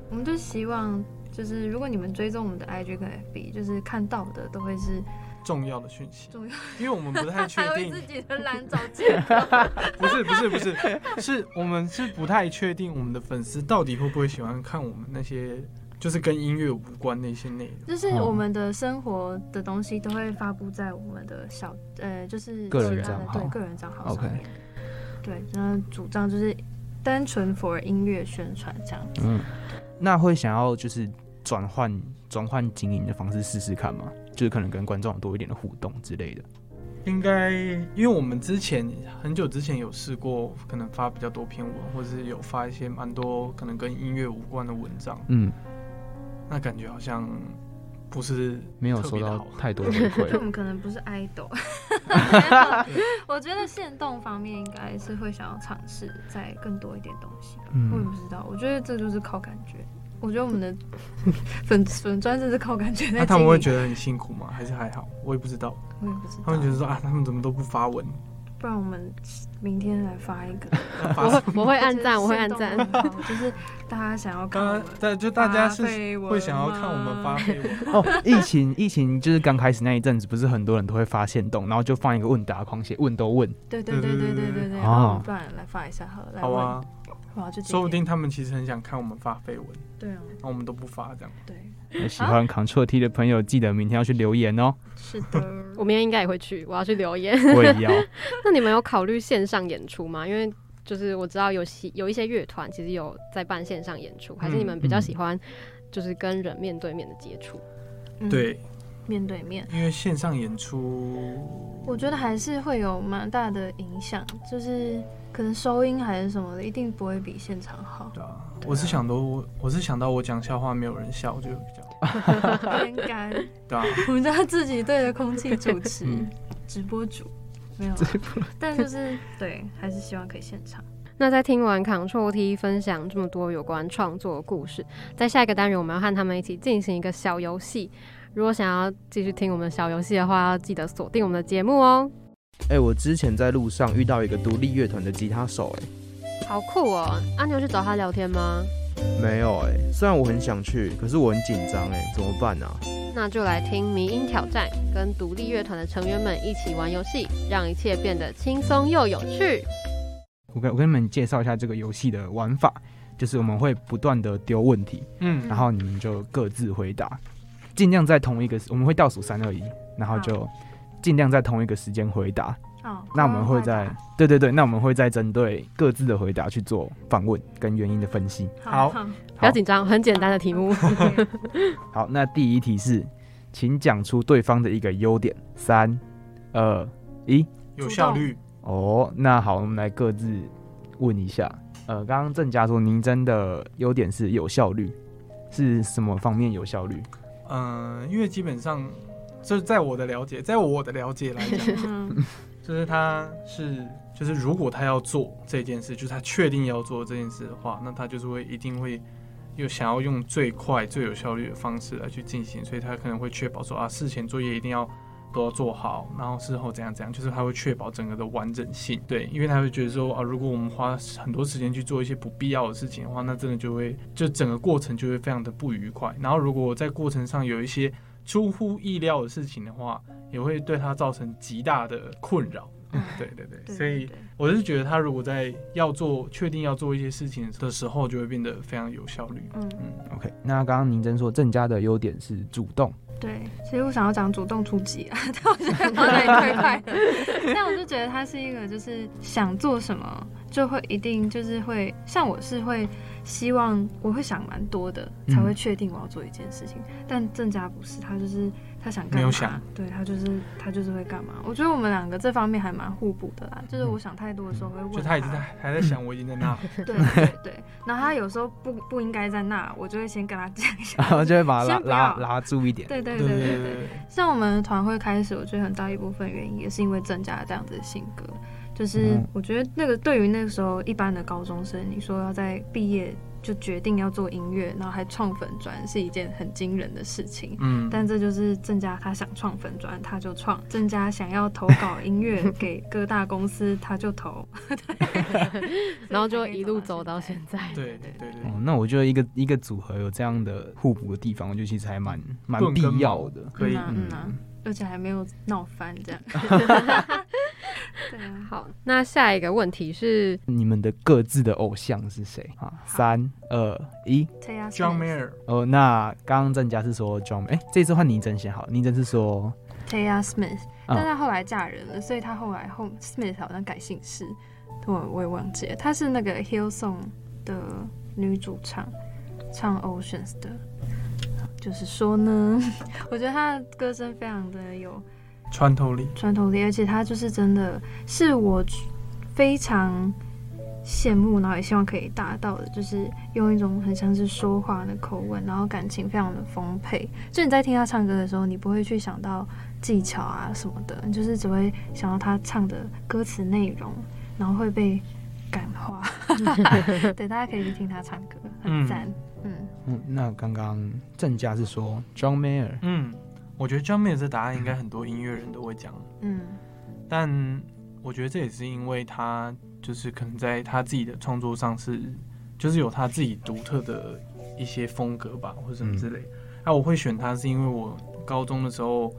[0.10, 5.02] 我们就希望就是如果你们追踪我们的 IG 跟 FB，就是看到的都会是
[5.44, 9.36] 重要的讯息，重要，因为我们不太确定自己的蓝找借口。
[9.98, 10.76] 不是不是不是，
[11.18, 15.64] 是我们是不太确定我们的粉丝到底会不会喜欢看我们那些
[15.98, 17.88] 就是跟音乐无关那些内容。
[17.88, 24.44] 就是我们的生活的东西都会发布在我们的小呃，就是个人账号，对个人账号上面。
[24.44, 24.48] Okay.
[25.30, 26.56] 对，那主张就是
[27.04, 29.22] 单纯 for 音乐宣传这样子。
[29.24, 29.40] 嗯，
[30.00, 31.10] 那会想要就是。
[31.42, 36.44] 转换转换经营的方式试试看吗，就是可能跟观众多一点的互动之类的。
[37.06, 37.50] 应该，
[37.96, 38.88] 因为我们之前
[39.24, 45.20] 很久之前有试过，可能发比较多篇文，或者是有发一些蛮多可能跟音乐无关的文章。
[45.30, 45.52] 嗯，
[46.48, 47.28] 那感觉好像
[48.10, 50.30] 不是没有收到太多的回馈。
[50.38, 51.48] 我们可能不是 idol。
[53.28, 57.58] 我觉得线动方面应该是会想要尝试再更多一点东西。
[57.74, 59.86] 嗯，我也不知道，我觉得这就是靠感觉。
[60.22, 60.76] 我觉得我们的
[61.66, 63.20] 粉粉专真是靠感觉在。
[63.20, 64.48] 那他们会觉得很辛苦吗？
[64.52, 65.08] 还是还好？
[65.24, 65.74] 我也不知道。
[66.02, 66.44] 我也不知道。
[66.46, 68.06] 他们觉得说啊，他们怎么都不发文？
[68.60, 69.12] 不然我们
[69.62, 70.68] 明天来发一个。
[71.16, 72.78] 我我会按赞， 我会按赞。
[72.78, 73.52] 就是
[73.88, 74.62] 大家想要看。
[74.62, 75.84] 刚刚就大家是
[76.20, 77.94] 会想要看我们发废文。
[77.94, 83.50] 哦，疫情疫情就是刚开始那一阵子，不是很多人都会发现动，然后就放一个问答框，写问都问。
[83.70, 84.82] 对对对对对对对。
[84.82, 86.42] 哦，不然来发一下好了。
[86.42, 86.82] 好啊。
[87.66, 89.66] 说不定他们其实很想看我们发绯闻，
[89.98, 91.32] 对啊，那我们都不发这样。
[91.46, 94.74] 对，喜欢 Ctrl T 的朋友，记得明天要去留言哦。
[94.96, 95.40] 是的，
[95.78, 97.38] 我明天应该也会去，我要去留言。
[97.56, 97.92] 我也要。
[98.44, 100.28] 那你们有考虑线上演出吗？
[100.28, 100.52] 因为
[100.84, 105.40] 就是我知道有些有一些乐团其实有在办线上演出，还是你们比较喜欢
[105.92, 107.60] 就是跟人面对面的接触？
[108.30, 108.60] 对，
[109.08, 109.68] 面对面。
[109.72, 111.38] 因为线上演出，
[111.86, 115.02] 我觉得还是会有蛮大的影响，就是。
[115.40, 118.12] 可能收音还是什么的，一定不会比现场好。
[118.14, 118.36] 对啊，
[118.68, 122.08] 我是想到我，我是想到我讲笑话没有人笑，就比较
[122.60, 123.48] 尴尬。
[123.66, 126.06] 对啊，我们家自己对着空气主持，
[126.68, 127.24] 直播主
[127.78, 127.94] 没有，
[128.60, 130.84] 但就是对，还是希望可以现场。
[131.18, 137.90] 那在听完 Ctrl T 分享这么多有关创作的故事，在下一个单元我们要和他们一起进行一个小游戏。
[138.34, 142.12] 如果想要继续听我们的小游戏的话，要记得锁定我们的节目哦。
[142.68, 145.84] 哎、欸，我之前在路上遇到一个独立乐团的吉他手、欸，
[146.44, 147.20] 哎，好酷哦！
[147.38, 148.62] 阿、啊、牛去找他聊天吗？
[149.20, 152.78] 没有、欸，哎，虽然我很想去，可是我很紧张，哎，怎么办呢、啊？
[153.16, 159.64] 那就来听迷音挑战，跟独立乐团的成员们一起玩游戏，让一切变得轻松又有趣。
[160.54, 162.72] 我跟我跟你们介绍一下这个游戏的玩法，
[163.18, 167.20] 就是我们会不断的丢问题，嗯，然后你们就各自回答，
[167.76, 169.64] 尽量在同一个，我们会倒数三二一，
[169.98, 170.48] 然后就。
[171.02, 172.56] 尽量在同一个时间回答。
[172.82, 178.50] 哦，那我们会在对对对，那我们会再针对各自的回答去做访问跟原因的分析。
[178.64, 178.90] 好，
[179.38, 180.74] 不要紧张，很简单的题目。
[181.92, 183.06] 好，那第一题是，
[183.52, 185.36] 请讲出对方的一个优点。
[185.58, 186.00] 三、
[186.54, 186.88] 二、
[187.26, 188.38] 一，有效率。
[188.62, 190.40] 哦，那好，我们来各自
[191.00, 191.54] 问一下。
[191.86, 194.90] 呃，刚刚郑家说您真的优点是有效率，
[195.52, 197.04] 是什么方面有效率？
[197.50, 198.82] 嗯、呃，因为基本上。
[199.50, 202.16] 就是在我的了解，在我的了解来讲，
[202.62, 203.84] 就是他是，
[204.14, 209.02] 就是如果他要做这件事，就是他确定要做这件事的话，那他就是会一定会
[209.56, 214.88] 有想要用最快、最有效率的方式来去进行，所以他可能会确保说啊，事前作业一定要
[215.34, 219.02] 都要做好，然后事后怎样怎样，就是他会确保整个的完整性。
[219.08, 226.16] 对，因为他会觉得说啊，如果我们花很多时间去做一些不必要的事情的话，那真的就会就整个过程就会非常的不愉快。
[226.20, 227.92] 然后如果在过程上有一些
[228.30, 230.00] 出乎意料的事情的话，
[230.32, 232.70] 也会对他造成极大的困扰。
[232.92, 239.42] 嗯， 对对对，所以我是觉得他如果在要做确定要做一些事情的时候，就会变得非常有效率。
[239.56, 240.32] 嗯嗯，OK。
[240.44, 242.94] 那刚刚宁真说郑家的优点是主动。
[243.20, 246.84] 对，其实我想要讲主动出击啊， 但我觉得有点太快了。
[247.54, 252.88] 但我就觉得他是一个，就是想做什么就会一定就是会，像我是会。
[253.30, 256.78] 希望我会想蛮多的，才会确定我要做一件事情。
[256.88, 258.52] 嗯、但郑家不是，他就是
[258.84, 261.36] 他想干嘛，对他就是他就是会干嘛。
[261.46, 263.64] 我觉得我们两个这方面还蛮互补的啦。
[263.70, 266.58] 就是我想太多的时候会问他，就他已经在还在想，我已经在那。
[266.84, 272.88] 对对对，然后他有时候不不应该在那，我就会先跟他讲一下， 然后就会把他拉拉拉住一点。
[272.88, 278.26] 对对对对对，对，像我们团会开始，我觉得很大一部分原因也是因为郑家这样子的性格。
[278.80, 287.58] 就是我觉得那个对于那个时候一般的高中生，你说要在毕业就决定要做音乐，然后还创粉专，是一件很惊人的事情。
[287.60, 294.48] 嗯，但这就是郑家他想创粉专，他就创；郑家想要投稿音乐给各大公司，他就投。
[296.08, 297.60] 然后就一路走到现在。
[297.76, 298.50] 对对对对，对。
[298.50, 303.42] 哦，那我觉得一个一个组合有这样的互补的地方，我觉得其实还蛮蛮必要的。
[303.52, 306.22] 可以，嗯，嗯而且还没有闹翻这样。
[308.10, 312.72] 对啊， 好，那下一个问题是，你们的各自的偶像是谁啊？
[312.86, 314.28] 三二一
[314.72, 315.30] ，John Mayer。
[315.46, 319.54] 哦，那刚刚郑家是说 John，哎，这次换倪真先好，倪真是说
[319.88, 324.26] Taya Smith，但她后来嫁人了，所以她后来后 Smith 好像改姓氏，
[324.86, 326.98] 我我也忘记了，她是那个 Hillsong
[327.46, 327.62] 的
[328.16, 328.88] 女主唱，
[329.54, 330.50] 唱 Oceans 的。
[331.60, 332.62] 就是说呢，
[333.12, 335.02] 我觉得她的歌声非常的有。
[335.52, 338.64] 穿透力，穿透力，而且他就是真的是我
[339.34, 340.14] 非常
[340.84, 347.10] 羡慕，然后也希望可以达到的，就是用一种很像是说话的口吻，然后感情非常的丰沛。
[347.32, 349.48] 就你在听他唱歌的时候，你不会去想到
[349.82, 353.92] 技巧啊什么的，你就是只会想到他唱的歌词内容，
[354.38, 355.02] 然后会被
[355.52, 356.02] 感化。
[357.16, 359.08] 对，大家可以去听他唱歌，很赞。
[359.08, 359.54] 嗯嗯，
[359.86, 360.78] 嗯，那刚刚
[361.16, 363.14] 郑家是说 John Mayer，嗯。
[363.60, 366.40] 我觉得 John Mayer 这答案应该很多音乐人都会讲，嗯，
[367.10, 367.62] 但
[368.02, 372.02] 我觉得这也是因为他就是可能在他自己的创作上是，
[372.58, 374.18] 就是有他自己独特的
[374.58, 376.22] 一些风格吧，或者什么之类。
[376.64, 379.14] 那、嗯啊、我会选他是因为我高中的时候，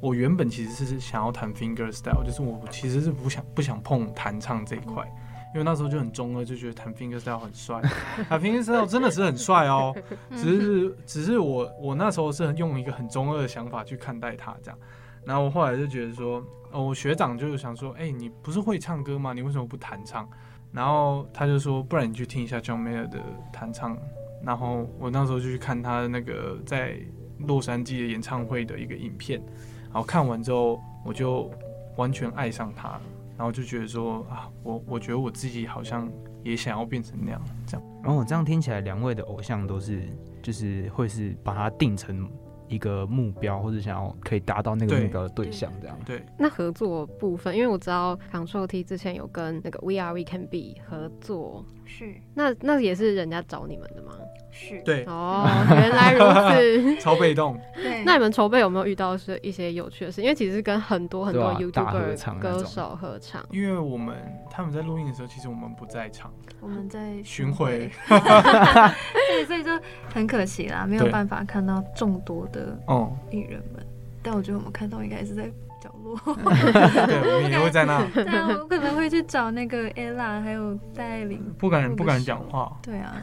[0.00, 5.06] 我原本其实是想要弹 finger style，就是我其实是不想不想碰弹唱这一块。
[5.54, 7.80] 因为那时候就很中二，就觉得弹 fingerstyle 很帅，
[8.28, 9.94] 弹 fingerstyle 真的是很帅哦。
[10.34, 14.78] 只是只是我我那时候是用一个很中二的想法去看待他这样，
[15.24, 19.32] 然后我后来就觉得说，哦，我学长就是想说，哎，你不是会唱歌吗？
[19.32, 20.28] 你为什么不弹唱？
[20.72, 23.20] 然后他就说，不然你去听一下 John Mayer 的
[23.52, 23.96] 弹唱。
[24.44, 26.98] 然后我那时候就去看他的那个在
[27.38, 29.40] 洛杉矶的演唱会的一个影片，
[29.84, 31.50] 然后看完之后我就
[31.96, 33.00] 完全爱上他。
[33.36, 36.10] 然后就觉得说啊，我我觉得我自己好像
[36.42, 37.86] 也想要变成那样，这样。
[38.02, 40.08] 然后、我、这样听起来，两位的偶像都是
[40.42, 42.30] 就是会是把它定成
[42.68, 45.98] 一个目标，或者想要可以达到那个目标的对象，这样。
[46.04, 46.18] 对。
[46.18, 51.64] 对那合作部分，因为我知道 Control T 之前有跟那个 We Are We Can Be 合作，
[51.98, 52.14] 是。
[52.34, 54.12] 那那也是人家找你们的吗？
[54.56, 57.60] 是对哦，原来如此， 超被动。
[57.74, 60.22] 对，那你们筹备有没有遇到是一些有趣的事？
[60.22, 63.44] 因为其实跟很多很多 YouTuber 歌手合唱。
[63.50, 64.14] 因为我们
[64.48, 67.90] 他们在录音的时候，其实我们不在场，我们在巡回。
[68.08, 69.70] 对，所以就
[70.12, 73.84] 很可惜啦，没有办法看到众多的哦艺人们。
[74.22, 75.50] 但我觉得我们看到应该是在。
[75.84, 78.02] 角落，对，我们也会在那。
[78.14, 78.24] 对，
[78.58, 81.54] 我可能会去找那个 Ella，还有戴爱玲。
[81.58, 82.74] 不敢，不敢讲话。
[82.82, 83.14] 对啊，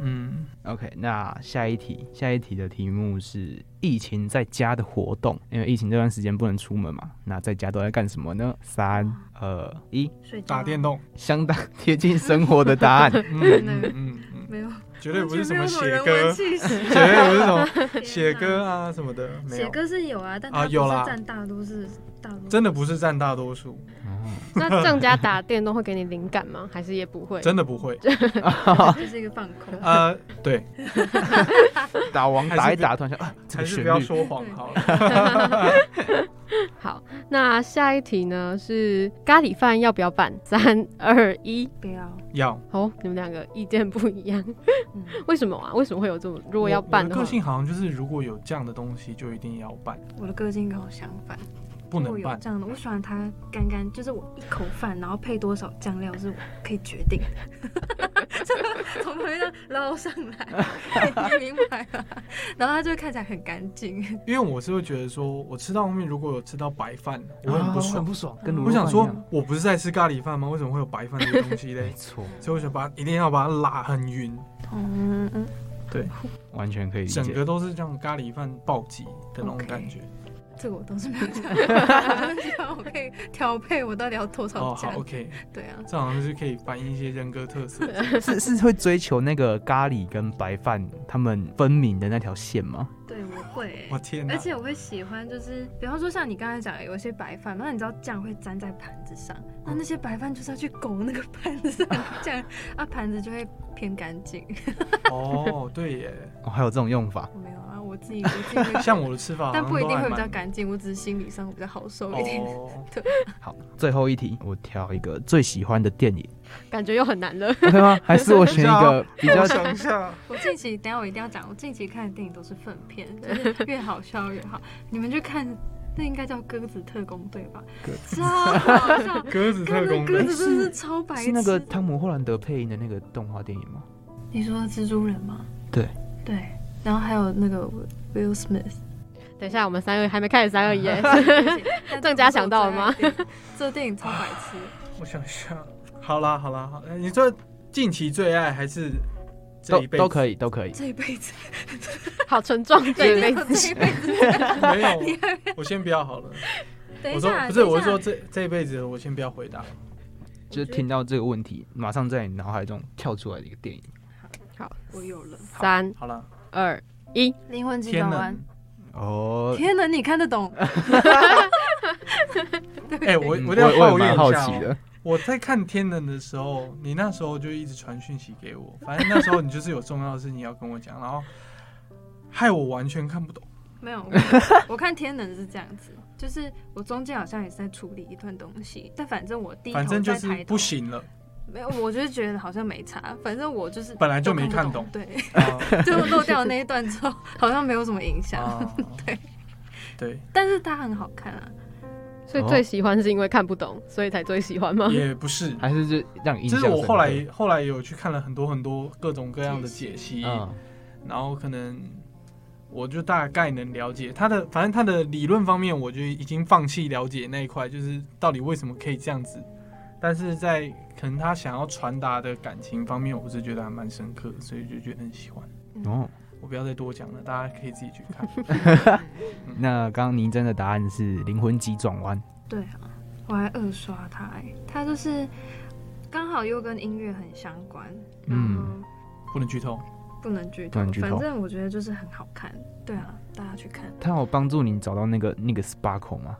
[0.00, 8.52] 嗯，OK，那下一题，下一题的题目是疫情在家的活动，因为疫情这段时间不能出门嘛，那在家都在干什么呢？
[8.60, 13.12] 三二一，睡觉，打电动，相当贴近生活的答案。
[13.30, 14.68] 嗯嗯嗯，没有。
[15.04, 16.56] 绝对不是什么写歌，绝对
[17.28, 17.68] 不是什么
[18.02, 19.28] 写歌啊什么的。
[19.50, 21.74] 写歌是有啊，但啊有啦，占大多数，
[22.24, 23.78] 大多真的不是占大多数。
[24.56, 26.68] 那郑家打电动会给你灵感吗？
[26.72, 27.40] 还是也不会？
[27.40, 29.78] 真的不会， 这是一个放空。
[29.82, 30.64] 呃，对，
[32.12, 34.80] 打王打一打，突然想啊，还是不要说谎好了。
[36.78, 40.32] 好，那下一题呢是咖喱饭要不要办？
[40.44, 42.16] 三二一，不要。
[42.34, 42.60] 要。
[42.70, 44.42] 哦，你们两个意见不一样，
[45.26, 45.74] 为什么啊？
[45.74, 46.40] 为什么会有这种？
[46.50, 49.98] 如果要办的话，个性好像就是如果有这样的东西，就一定要办。
[50.18, 51.38] 我的个性跟我相反。
[51.94, 58.10] 不能拌这样的，我喜欢它干干，就是我一口饭，然后配多少酱料是我可以决定的，
[59.02, 62.04] 从旁边捞上来，明白吗？
[62.56, 64.02] 然后它就会看起来很干净。
[64.26, 68.36] 因为我是会觉得说，我吃到后面如果有吃到白饭，我很不爽，很不爽。
[68.64, 70.48] 我想说，我不是在吃咖喱饭吗？
[70.48, 71.82] 为什么会有白饭这个东西嘞？
[71.82, 74.36] 没错，所以我想把一定要把它拉很匀。
[74.72, 75.46] 嗯嗯，
[75.90, 76.08] 对，
[76.52, 80.00] 完全可以理解，整个都是这样咖喱饭暴击的那种感觉。
[80.58, 81.42] 这个我倒是没有讲，
[82.76, 84.90] 我可以调配我到底要多少酱。
[84.90, 87.86] 哦，好，OK，对啊，这好像是可以反映一些人格特色。
[88.20, 92.88] 是是会追求那个咖喱跟白饭他们分明的那条线吗？
[93.06, 93.86] 对，我会。
[93.90, 94.32] 我天哪！
[94.34, 101.86] 而且我会喜欢，就是比方说像你刚才讲的，有一些白饭，那你知道酱会粘在盘子上，那那些白饭就是要去勾那个盘子上
[102.22, 102.42] 酱，
[102.76, 104.44] 啊，盘子就会偏干净。
[105.12, 107.28] 哦，对耶，哦，还有这种用法。
[107.42, 107.63] 没有。
[107.94, 110.68] 我自己， 我自己像我的吃法，但不一定会比较干净。
[110.68, 112.44] 我只是心理上比较好受一点。
[112.92, 113.02] 对，
[113.40, 116.28] 好，最后一题，我挑一个最喜欢的电影，
[116.68, 117.96] 感觉又很难了，对吗？
[118.02, 120.12] 还是我选一个 比较想一下。
[120.26, 124.60] 我近期，等下我一定要讲，我近期看的电影都是粪片，就是越好笑越好。
[124.90, 125.46] 你们去看，
[125.96, 127.62] 那应该叫《鸽子特工队》吧？
[128.10, 131.22] 超好笑，《鸽子特工队》鸽子真的是超白痴。
[131.26, 133.80] 是那个汤姆·霍兰德配音的那个动画电影吗？
[134.32, 135.46] 你说蜘蛛人吗？
[135.70, 135.88] 对
[136.24, 136.36] 对。
[136.84, 137.68] 然后还有那个
[138.14, 138.76] Will Smith，
[139.40, 141.02] 等等一下，我们三二还没开始三二一耶。
[142.02, 142.94] 郑家想到了吗？
[143.58, 144.56] 这电影超白痴。
[145.00, 145.58] 我想想，
[146.00, 147.32] 好啦好啦好啦，你说
[147.72, 148.92] 近期最爱还是
[149.62, 149.98] 这一辈子？
[149.98, 150.70] 都都可以都可以。
[150.70, 151.32] 这一辈子，
[152.28, 153.44] 好沉重，这一辈子。
[153.54, 154.06] 这一辈子
[154.62, 155.18] 没有，
[155.56, 156.30] 我先不要好了。
[157.12, 159.64] 我说不是，我是说这这一辈子我先不要回答。
[160.48, 163.82] 就是听到这个问题，马上在你脑海中跳出来的一个电影。
[164.56, 165.36] 好，我有了。
[165.60, 166.24] 三，好了，
[166.54, 166.80] 二
[167.12, 168.36] 一，灵魂急转弯。
[168.92, 170.52] 哦，天哪，你看得懂？
[173.00, 174.22] 哎，我我要抱怨一下。
[174.22, 181.20] 好奇的，我在看《天能》的时候，你那时候就一直传讯息给我，反正那时候你就是有重要的事情要跟我讲，然后
[182.30, 183.42] 害我完全看不懂。
[183.80, 184.06] 没有，
[184.68, 191.04] 我看《天能》是这样子，就是我中间好像也是在处理一段东西，但反正我第一反正就是不行了。
[191.52, 195.06] 没有，我就是觉得好像没差，反正我就是本来就没看懂，对，
[195.86, 198.42] 就漏掉那一段之后，好像没有什么影响，
[199.06, 199.18] 对，
[199.96, 201.48] 对，但是它很好看啊，
[202.26, 204.88] 所以最喜欢是因为看不懂，所以才最喜欢吗？
[204.88, 206.58] 也不是，还是就让印象。
[206.58, 210.22] 其实我后来后来有去看了很多很多各种各样的解析，
[211.06, 211.80] 然后可能
[212.70, 219.40] 我就大概能了解它的，反正它的理论方面，我就已经放弃了解那一块，就是到底为什么可以这样子。
[220.00, 220.72] 但是在
[221.04, 225.46] 可能他想要传达的感情方面，我是觉得还蛮深刻的，所以就觉得很喜欢。
[225.84, 226.08] 哦，
[226.40, 228.98] 我不要再多讲了，大家可以自己去看。
[229.58, 232.16] 那刚刚倪真的答案是《灵魂急转弯》。
[232.48, 232.88] 对啊，
[233.28, 234.32] 我还二刷它，
[234.66, 235.28] 它就是
[236.10, 237.86] 刚好又跟音乐很相关。
[238.28, 238.82] 嗯，
[239.30, 239.78] 不能剧透，
[240.22, 242.50] 不能剧透，反正我觉得就是很好看。
[242.86, 243.92] 对啊，大家去看。
[244.00, 246.34] 它有帮助你找到那个那个 sparkle 吗？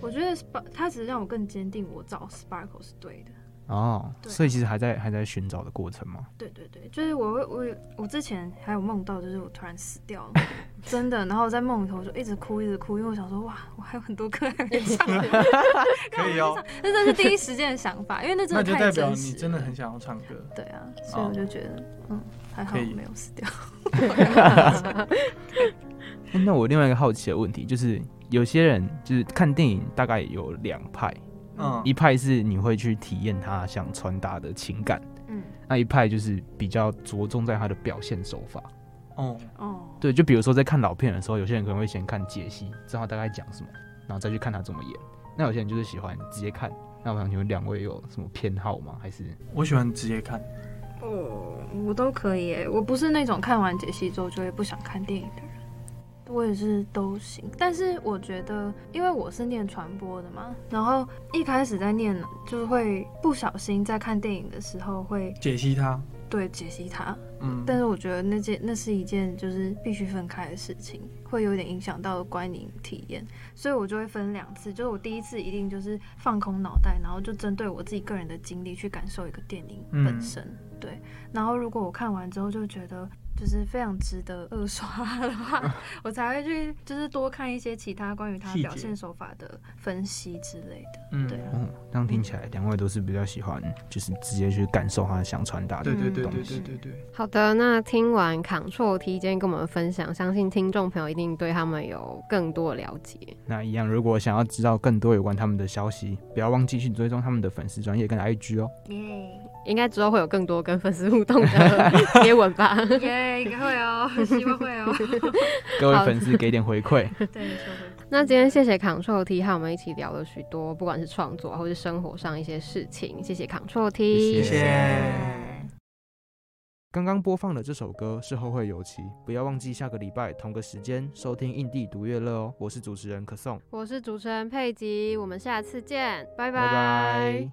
[0.00, 3.30] 我觉得 spark 它只是让我更坚定，我找 sparkle 是对的。
[3.72, 6.26] 哦，所以其实还在还在寻找的过程吗？
[6.36, 7.64] 对对对，就是我我
[7.96, 10.32] 我之前还有梦到，就是我突然死掉了，
[10.84, 11.24] 真的。
[11.24, 15.06] 然后我在梦里头就一直哭一直哭，因为我想说哇，我还有很多歌还没唱。
[16.12, 18.80] 可以哦，那这是第一时间的想法，因为那真的太真实。
[18.82, 20.34] 那就代表你真的很想要唱歌。
[20.54, 21.68] 对啊，所以我就觉得、
[22.08, 22.20] 哦、嗯，
[22.54, 23.48] 还好没有死掉。
[26.44, 28.00] 那我另外一个好奇的问题就是。
[28.32, 31.14] 有些人就是看电影，大概有两派，
[31.62, 38.62] 嗯，一派是你会去体验他想传达的情感，嗯，那一派就是比较着重在他的表现手法，
[39.16, 43.68] 哦哦，对，就比如说在看老片的时候，有些人可能会先看解析，知道大概讲什么，
[44.06, 44.92] 然后再去看他怎么演。
[45.36, 46.70] 那有些人就是喜欢直接看。
[47.04, 48.96] 那我想请问两位有什么偏好吗？
[49.00, 50.40] 还是我喜欢直接看？
[51.00, 51.56] 哦，
[51.86, 55.50] 我都可以耶，我不是那种看完解析之后就会不想看电影的人。
[56.32, 62.16] 我也是都行，但是我觉得，因为我是念传播的嘛，然后一开始在念，
[62.46, 80.98] 就会不小心在看电影的时候会解析它，对，解析它，嗯，但是我觉得那件那是一件就是必须分开的事情，会有点影响到观影体验，所以我就会分两次，就是我第一次一定就是放空脑袋，然后就针对我自己个人的经历去感受一个电影本身，嗯、对，
[81.30, 83.06] 然后如果我看完之后就觉得。
[83.42, 85.74] 就是非常值得二刷的话，
[86.04, 91.00] 我才会去就是多看一些其他关于他表现手法的分析之类的。
[91.10, 91.40] 嗯，对。
[91.52, 96.10] 嗯，这样听起来两位都是比较喜欢，就是直接去感受他想传达的东西。
[96.10, 97.04] 对对对对对对对。
[97.12, 103.18] 好的，那听完 T 今天跟我们分享，相信听众朋友一定对他们有更多的了解。
[103.44, 108.70] 那一样，如果想要知道更多有关他们的消息，不要忘记去追踪他们的粉丝专业跟 IG 哦。
[108.86, 109.40] 耶。
[109.64, 111.90] 应该之后会有更多跟粉丝互动的
[112.22, 112.76] 贴文吧？
[113.00, 114.92] 耶，应该会哦， 希望会哦。
[115.80, 117.08] 各位粉丝给点回馈。
[117.32, 117.50] 对，
[118.08, 123.22] 那今天谢谢 Ctrl T 和我们一起聊了许多，不管是创作或是生活上一些事情。
[123.22, 125.32] 谢谢 Ctrl T，谢谢。
[126.90, 132.54] 刚刚播放的这首歌是《后会有期》，不要忘记下个礼拜同个时间收听印地独乐乐哦。
[132.58, 136.60] 我是主持人可颂，我是主持人佩吉，我们下次见，拜拜。
[136.60, 137.48] 拜拜。